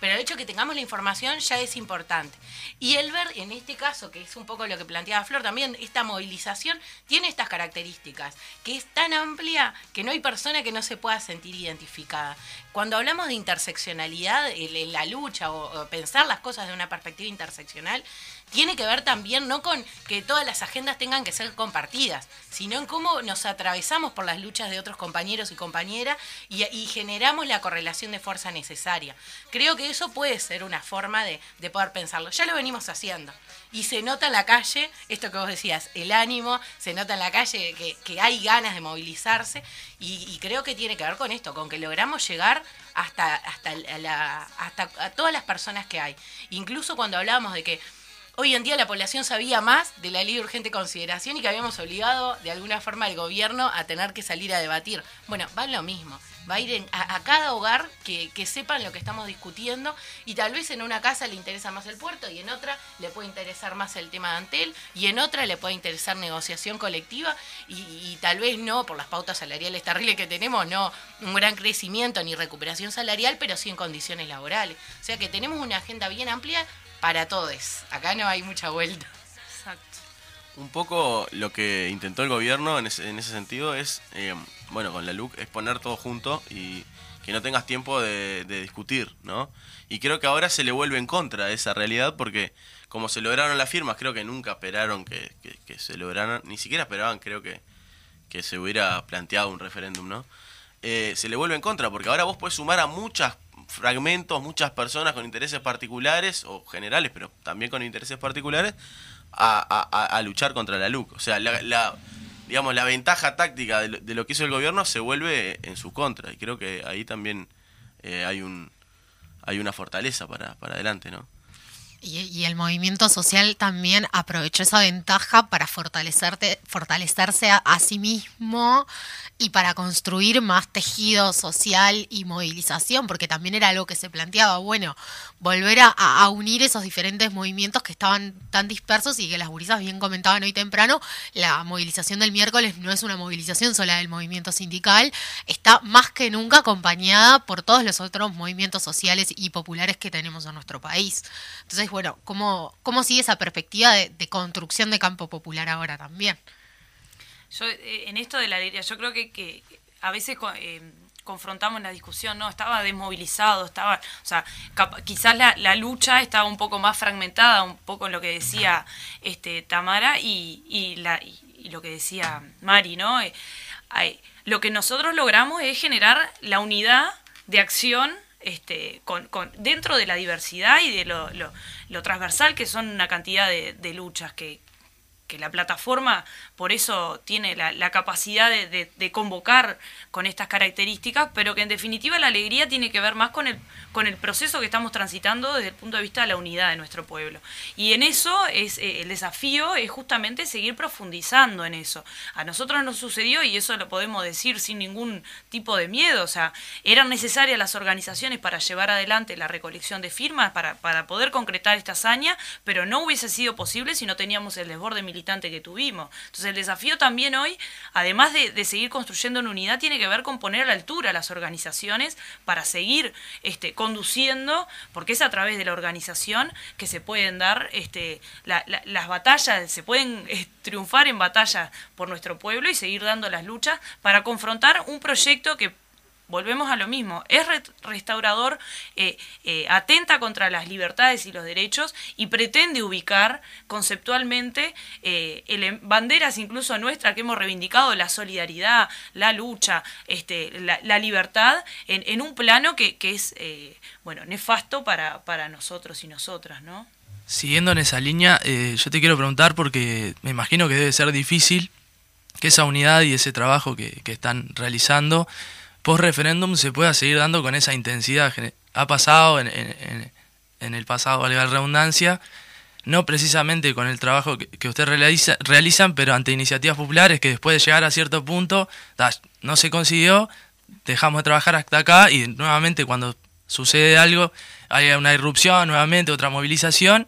[0.00, 2.36] Pero el hecho de que tengamos la información ya es importante.
[2.78, 5.76] Y el ver, en este caso, que es un poco lo que planteaba Flor, también
[5.80, 10.82] esta movilización tiene estas características, que es tan amplia que no hay persona que no
[10.82, 12.36] se pueda sentir identificada.
[12.72, 18.04] Cuando hablamos de interseccionalidad, el- la lucha o pensar las cosas de una perspectiva interseccional,
[18.50, 22.78] tiene que ver también no con que todas las agendas tengan que ser compartidas, sino
[22.78, 26.16] en cómo nos atravesamos por las luchas de otros compañeros y compañeras
[26.48, 29.14] y, generamos la correlación de fuerza necesaria.
[29.50, 32.30] Creo que eso puede ser una forma de, de poder pensarlo.
[32.30, 33.32] Ya lo venimos haciendo.
[33.72, 37.20] Y se nota en la calle, esto que vos decías, el ánimo, se nota en
[37.20, 39.62] la calle que, que hay ganas de movilizarse
[40.00, 42.62] y, creo que tiene que ver con esto, con que logramos llegar
[42.94, 43.70] hasta, hasta,
[44.58, 46.14] hasta a todas las personas que hay.
[46.50, 47.80] Incluso cuando hablábamos de que
[48.40, 51.48] Hoy en día la población sabía más de la ley de urgente consideración y que
[51.48, 55.02] habíamos obligado de alguna forma al gobierno a tener que salir a debatir.
[55.26, 56.16] Bueno, va lo mismo.
[56.48, 59.92] Va a ir en- a, a cada hogar que, que sepan lo que estamos discutiendo
[60.24, 63.08] y tal vez en una casa le interesa más el puerto y en otra le
[63.08, 67.34] puede interesar más el tema de Antel y en otra le puede interesar negociación colectiva
[67.66, 71.56] y, y tal vez no por las pautas salariales terribles que tenemos, no un gran
[71.56, 74.76] crecimiento ni recuperación salarial, pero sí en condiciones laborales.
[75.00, 76.64] O sea que tenemos una agenda bien amplia
[77.00, 77.82] para todos.
[77.90, 79.06] Acá no hay mucha vuelta.
[79.56, 79.98] Exacto.
[80.56, 84.34] Un poco lo que intentó el gobierno en ese, en ese sentido es, eh,
[84.70, 86.84] bueno, con la LUC, es poner todo junto y
[87.24, 89.50] que no tengas tiempo de, de discutir, ¿no?
[89.88, 92.52] Y creo que ahora se le vuelve en contra de esa realidad porque
[92.88, 96.56] como se lograron las firmas, creo que nunca esperaron que, que- que se lograran, ni
[96.58, 97.60] siquiera esperaban, creo que,
[98.30, 100.24] que se hubiera planteado un referéndum, ¿no?
[100.82, 103.36] Eh, se le vuelve en contra porque ahora vos puedes sumar a muchas
[103.68, 108.74] fragmentos, muchas personas con intereses particulares o generales, pero también con intereses particulares,
[109.30, 111.12] a, a- luchar contra la LUC.
[111.12, 111.94] O sea, la,
[112.48, 115.76] digamos, la ventaja táctica de lo, de lo que hizo el gobierno se vuelve en
[115.76, 116.32] su contra.
[116.32, 117.46] Y creo que ahí también
[118.02, 118.70] eh, hay un
[119.42, 121.26] hay una fortaleza para, para adelante, ¿no?
[122.00, 128.86] Y, y el movimiento social también aprovechó esa ventaja para fortalecerte, fortalecerse a, sí mismo
[129.36, 134.58] y para construir más tejido social y movilización, porque también era algo que se planteaba,
[134.58, 134.96] bueno,
[135.40, 139.80] volver a, a unir esos diferentes movimientos que estaban tan dispersos y que las gurisas
[139.80, 141.00] bien comentaban hoy temprano,
[141.34, 145.12] la movilización del miércoles no es una movilización sola del movimiento sindical,
[145.46, 150.46] está más que nunca acompañada por todos los otros movimientos sociales y populares que tenemos
[150.46, 151.22] en nuestro país.
[151.62, 156.38] Entonces, bueno, ¿cómo, cómo sigue esa perspectiva de, construcción de campo popular ahora también?
[157.50, 159.62] Yo, eh, en esto de la alegría, yo creo que,
[160.00, 160.92] a veces eh,
[161.24, 162.48] confrontamos la discusión, ¿no?
[162.48, 164.44] Estaba desmovilizado, estaba, o sea,
[165.04, 168.86] quizás la, lucha estaba un poco más fragmentada, un poco en lo que decía
[169.20, 170.96] este Tamara y,
[171.70, 173.20] lo que decía Mari, ¿no?
[173.20, 173.32] Eh,
[174.44, 177.10] lo que nosotros logramos es generar la unidad
[177.46, 178.10] de acción
[178.48, 181.52] este, con, con, dentro de la diversidad y de lo, lo,
[181.88, 184.60] lo transversal que son una cantidad de, de luchas que,
[185.28, 186.24] que la plataforma
[186.56, 189.78] por eso tiene la, capacidad de, convocar
[190.10, 193.58] con estas características, pero que en definitiva la alegría tiene que ver más con el,
[193.92, 196.76] con el proceso que estamos transitando desde el punto de vista de la unidad de
[196.76, 197.40] nuestro pueblo.
[197.76, 202.04] Y en eso es eh, el desafío es justamente seguir profundizando en eso.
[202.34, 206.28] A nosotros nos sucedió, y eso lo podemos decir sin ningún tipo de miedo, o
[206.28, 206.52] sea,
[206.84, 211.76] eran necesarias las organizaciones para llevar adelante la recolección de firmas, para, para poder concretar
[211.76, 216.08] esta hazaña, pero no hubiese sido posible si no teníamos el desborde que tuvimos.
[216.26, 217.58] Entonces el desafío también hoy,
[217.92, 221.10] además de, de seguir construyendo en unidad, tiene que ver con poner a la altura
[221.10, 223.12] a las organizaciones para seguir
[223.42, 228.64] este, conduciendo, porque es a través de la organización que se pueden dar este, la-
[228.66, 233.28] la- las batallas, se pueden eh, triunfar en batallas por nuestro pueblo y seguir dando
[233.30, 235.72] las luchas para confrontar un proyecto que
[236.28, 238.58] volvemos a lo mismo, es re- restaurador,
[238.96, 246.38] eh, eh, atenta contra las libertades y los derechos y pretende ubicar conceptualmente eh, banderas
[246.38, 252.34] incluso nuestras que hemos reivindicado, la solidaridad, la lucha, este, la, libertad, en, en un
[252.34, 253.34] plano que, que es
[254.04, 256.86] bueno nefasto para, para nosotros y nosotras, ¿no?
[257.26, 261.70] Siguiendo en esa línea, yo te quiero preguntar porque me imagino que debe ser difícil
[262.40, 265.28] que esa unidad y ese trabajo que, que están realizando
[265.82, 268.32] post referéndum se pueda seguir dando con esa intensidad.
[268.74, 270.12] Ha pasado en, en-
[270.60, 272.20] en- el pasado, valga la redundancia,
[272.84, 277.30] no precisamente con el trabajo que, que ustedes realiza- realizan, pero ante iniciativas populares que
[277.30, 278.68] después de llegar a cierto punto
[279.42, 280.28] no se consiguió,
[280.84, 283.14] dejamos de trabajar hasta acá y nuevamente cuando
[283.46, 284.32] sucede algo,
[284.68, 287.06] hay una irrupción, nuevamente otra movilización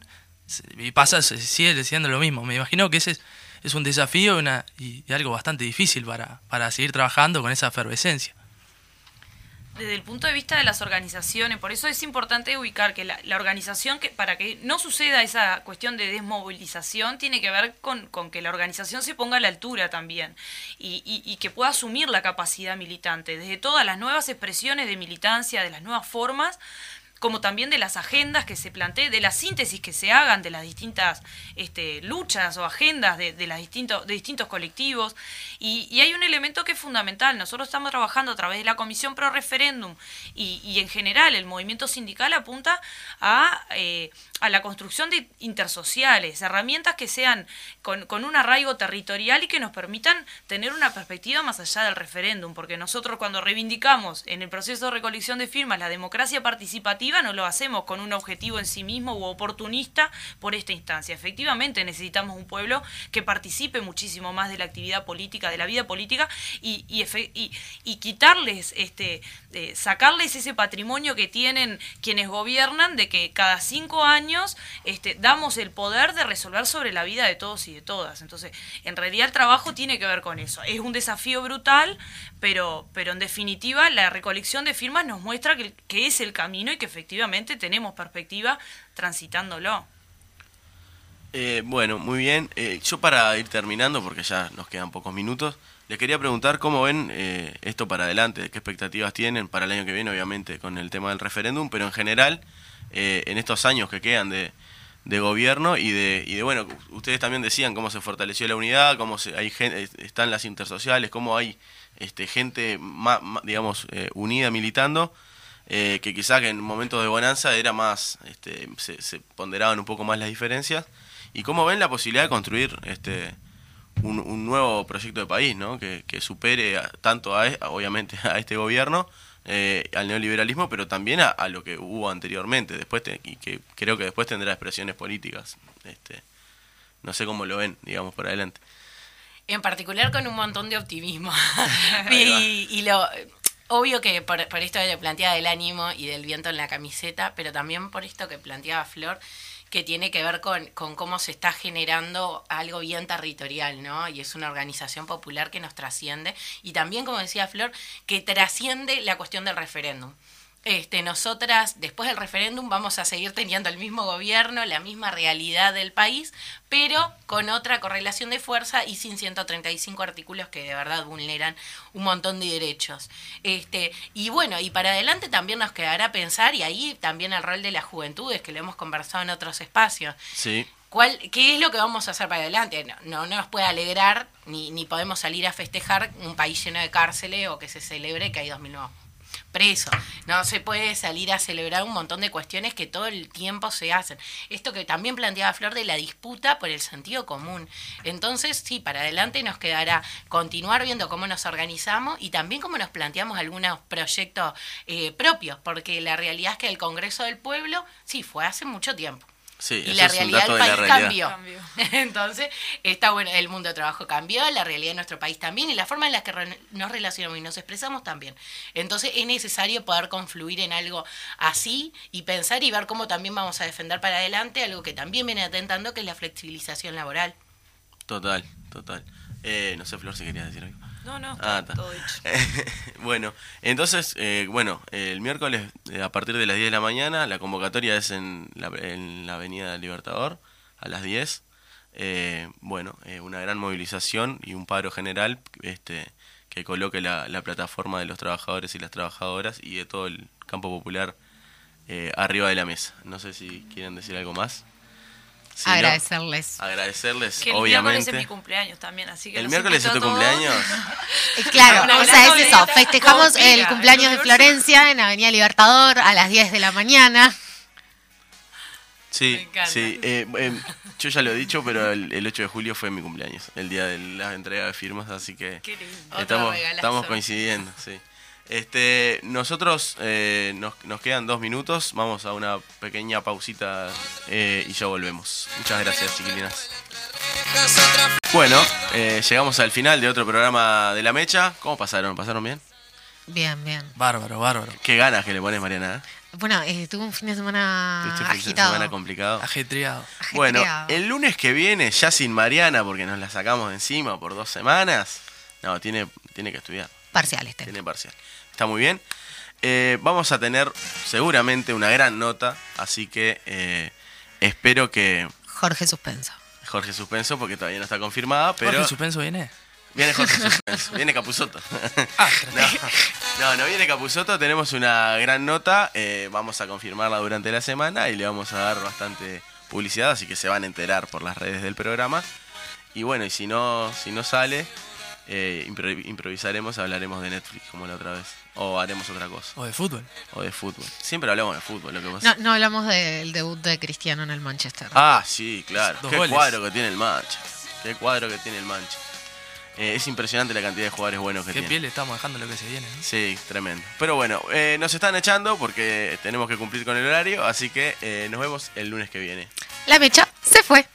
[0.78, 2.44] y pasa, se sigue siendo lo mismo.
[2.44, 3.20] Me imagino que ese es,
[3.62, 8.34] es un desafío una, y algo bastante difícil para, para seguir trabajando con esa efervescencia.
[9.80, 13.18] Desde el punto de vista de las organizaciones, por eso es importante ubicar que la,
[13.34, 18.42] organización, que para que no suceda esa cuestión de desmovilización, tiene que ver con, que
[18.42, 20.36] la organización se ponga a la altura también
[20.78, 25.70] y que pueda asumir la capacidad militante, desde todas las nuevas expresiones de militancia, de
[25.70, 26.58] las nuevas formas,
[27.20, 30.50] como también de las agendas que se planteen, de la síntesis que se hagan de
[30.50, 31.22] las distintas
[31.54, 35.14] este, luchas o agendas de, de, las distintos, de distintos colectivos.
[35.58, 37.36] Y, y hay un elemento que es fundamental.
[37.36, 39.96] Nosotros estamos trabajando a través de la Comisión Pro Referéndum
[40.34, 42.80] y, y en general el movimiento sindical apunta
[43.20, 44.10] a, eh,
[44.40, 47.46] a la construcción de intersociales, herramientas que sean
[47.82, 51.96] con, con un arraigo territorial y que nos permitan tener una perspectiva más allá del
[51.96, 57.09] referéndum, porque nosotros cuando reivindicamos en el proceso de recolección de firmas la democracia participativa,
[57.22, 61.14] no lo hacemos con un objetivo en sí mismo u oportunista por esta instancia.
[61.14, 65.86] Efectivamente necesitamos un pueblo que participe muchísimo más de la actividad política, de la vida
[65.86, 66.28] política
[66.60, 66.84] y,
[68.00, 69.20] quitarles, este,
[69.52, 75.58] eh, sacarles ese patrimonio que tienen quienes gobiernan de que cada cinco años este, damos
[75.58, 78.22] el poder de resolver sobre la vida de todos y de todas.
[78.22, 78.52] Entonces,
[78.84, 80.62] en realidad el trabajo tiene que ver con eso.
[80.62, 81.98] Es un desafío brutal,
[82.40, 86.72] pero, pero en definitiva la recolección de firmas nos muestra que, que es el camino
[86.72, 88.58] y que tenemos perspectiva
[88.94, 89.84] transitándolo.
[91.32, 92.50] Eh, bueno, muy bien.
[92.56, 95.56] Eh, yo para ir terminando, porque ya nos quedan pocos minutos,
[95.88, 99.84] les quería preguntar cómo ven eh, esto para adelante, qué expectativas tienen para el año
[99.84, 102.40] que viene, obviamente, con el tema del referéndum, pero en general,
[102.92, 104.52] eh, en estos años que quedan de,
[105.04, 108.96] de gobierno y de, y de, bueno, ustedes también decían cómo se fortaleció la unidad,
[108.98, 111.56] cómo se, hay gen- eh, están las intersociales, cómo hay
[111.98, 115.14] este, gente, ma- ma- digamos, eh, unida militando.
[115.70, 119.84] Eh, que quizá que en momentos de bonanza era más, este, se, se ponderaban un
[119.86, 120.84] poco más las diferencias.
[121.32, 123.32] ¿Y cómo ven la posibilidad de construir este
[124.02, 125.78] un, un nuevo proyecto de país, ¿no?
[125.78, 129.08] que, que supere a- tanto a, e- obviamente a este gobierno,
[129.44, 133.60] eh, al neoliberalismo, pero también a, a lo que hubo anteriormente, después te- y que
[133.76, 135.56] creo que después tendrá expresiones políticas.
[135.84, 136.22] Este,
[137.02, 138.60] no sé cómo lo ven, digamos, por adelante.
[139.46, 141.32] En particular con un montón de optimismo.
[142.10, 143.06] Y, y lo
[143.70, 147.34] obvio que por, por esto que planteaba del ánimo y del viento en la camiseta,
[147.34, 149.18] pero también por esto que planteaba Flor,
[149.70, 154.08] que tiene que ver con, con cómo se está generando algo bien territorial, ¿no?
[154.08, 156.34] Y es una organización popular que nos trasciende.
[156.62, 157.70] Y también, como decía Flor,
[158.06, 160.12] que trasciende la cuestión del referéndum.
[160.64, 165.72] Este, nosotras, después del referéndum, vamos a seguir teniendo el mismo gobierno, la misma realidad
[165.72, 166.34] del país,
[166.68, 171.56] pero con otra correlación de fuerza y sin 135 artículos que de verdad vulneran
[171.94, 173.08] un montón de derechos.
[173.42, 177.62] Este, y bueno, y para adelante también nos quedará pensar, y ahí también el rol
[177.62, 181.70] de las juventudes, que lo hemos conversado en otros espacios, Sí, ¿Cuál, ¿Qué es lo
[181.70, 182.84] que vamos a hacer para adelante?
[182.84, 186.80] No, no, no nos puede alegrar, ni, ni podemos salir a festejar un país lleno
[186.80, 188.90] de cárceles o que se celebre que hay 2.000 nuevos
[189.52, 189.94] presos.
[190.26, 193.92] No se puede salir a celebrar un montón de cuestiones que todo el tiempo se
[193.92, 194.18] hacen.
[194.48, 197.68] Esto que también planteaba Flor de la disputa por el sentido común.
[198.04, 202.90] Entonces, sí, para adelante nos quedará continuar viendo cómo nos organizamos y también cómo nos
[202.90, 204.54] planteamos algunos proyectos
[204.86, 208.94] eh, propios, porque la realidad es que el Congreso del Pueblo, sí, fue hace mucho
[208.94, 209.29] tiempo
[209.60, 211.30] sí, y la realidad del de país realidad.
[211.30, 211.60] cambió.
[211.92, 212.48] Entonces,
[212.82, 215.86] está bueno, el mundo del trabajo cambió, la realidad de nuestro país también, y la
[215.86, 218.34] forma en la que re- nos relacionamos y nos expresamos también.
[218.74, 221.04] Entonces, es necesario poder confluir en algo
[221.38, 225.26] así y pensar y ver cómo también vamos a defender para adelante algo que también
[225.26, 227.34] viene atentando, que es la flexibilización laboral.
[228.06, 229.04] Total, total.
[229.44, 230.78] Eh, no sé, Flor, si querías decir algo.
[231.04, 232.22] No, no, Ah, está todo dicho.
[233.02, 233.32] bueno,
[233.62, 237.38] entonces, eh, bueno, el miércoles eh, a partir de las 10 de la mañana, la
[237.38, 240.38] convocatoria es en la, en la Avenida Libertador
[240.78, 241.42] a las 10.
[241.94, 246.06] Eh, bueno, eh, una gran movilización y un paro general este,
[246.48, 250.28] que coloque la, la plataforma de los trabajadores y las trabajadoras y de todo el
[250.46, 251.16] campo popular
[251.88, 252.94] eh, arriba de la mesa.
[253.04, 254.64] No sé si quieren decir algo más.
[255.54, 256.58] Si no, Agradecerles.
[256.60, 257.92] agradecerles, Que el obviamente.
[257.92, 260.10] miércoles es mi cumpleaños también, así que ¿El miércoles es tu todos.
[260.12, 260.54] cumpleaños?
[261.36, 262.66] Eh, Claro, o sea, es eso.
[262.68, 264.22] Festejamos el cumpleaños el de.
[264.22, 267.34] Florencia en Avenida Libertador a las 10 de la mañana.
[269.10, 269.70] Sí, Me encanta.
[269.70, 269.98] sí.
[270.02, 270.52] eh, eh,
[270.98, 273.68] yo ya lo he dicho, pero el, el 8 de julio fue mi cumpleaños, el
[273.68, 276.18] día de la entrega de firmas, así que Qué lindo.
[276.20, 277.98] Estamos, estamos coincidiendo, sí.
[278.50, 283.88] Este, nosotros eh, nos, nos quedan dos minutos, vamos a una pequeña pausita
[284.26, 285.48] eh, y ya volvemos.
[285.58, 286.68] Muchas gracias, chiquilinas.
[288.32, 288.60] Bueno,
[288.92, 291.54] eh, llegamos al final de otro programa de La Mecha.
[291.60, 292.16] ¿Cómo pasaron?
[292.16, 292.60] ¿Pasaron bien?
[293.28, 293.82] Bien, bien.
[293.94, 294.72] Bárbaro, bárbaro.
[294.82, 296.02] Qué ganas que le pones, Mariana.
[296.04, 296.08] ¿eh?
[296.32, 298.72] Bueno, eh, tuve un fin de semana fin de agitado.
[298.72, 299.40] semana complicado.
[299.42, 300.04] Ajetreado.
[300.32, 304.34] Bueno, el lunes que viene, ya sin Mariana, porque nos la sacamos de encima por
[304.34, 305.20] dos semanas.
[305.62, 307.70] No, tiene, tiene que estudiar, Parciales tengo.
[307.70, 308.14] tiene parcial.
[308.60, 309.00] Está muy bien.
[309.62, 310.70] Eh, vamos a tener
[311.06, 313.90] seguramente una gran nota, así que eh,
[314.40, 316.30] espero que Jorge Suspenso.
[316.66, 319.50] Jorge Suspenso, porque todavía no está confirmada, pero Jorge Suspenso viene.
[319.94, 321.58] viene Jorge Suspenso, viene Capuzoto.
[322.18, 322.66] Ah, no,
[323.40, 328.10] no, no viene Capuzoto, tenemos una gran nota, eh, vamos a confirmarla durante la semana
[328.10, 329.40] y le vamos a dar bastante
[329.70, 332.22] publicidad, así que se van a enterar por las redes del programa.
[332.92, 334.66] Y bueno, y si no, si no sale,
[335.28, 338.26] eh, impro- improvisaremos, hablaremos de Netflix como la otra vez.
[338.62, 339.52] O haremos otra cosa.
[339.56, 340.04] o de fútbol.
[340.34, 340.84] O de fútbol.
[341.02, 342.34] Siempre hablamos de fútbol, lo que pasa.
[342.36, 344.88] No, no hablamos del debut de Cristiano en el Manchester.
[344.94, 345.98] Ah, sí, claro.
[346.02, 346.30] Dos Qué goles.
[346.34, 347.40] cuadro que tiene el Mancha.
[347.82, 348.98] Qué cuadro que tiene el Mancha.
[349.78, 351.68] Eh, es impresionante la cantidad de jugadores buenos que Qué tiene.
[351.68, 352.86] piel le estamos dejando lo que se viene.
[352.86, 353.02] ¿no?
[353.02, 353.82] Sí, tremendo.
[353.98, 357.96] Pero bueno, eh, nos están echando porque tenemos que cumplir con el horario, así que
[358.02, 359.48] eh, nos vemos el lunes que viene.
[359.86, 360.86] La mecha se fue.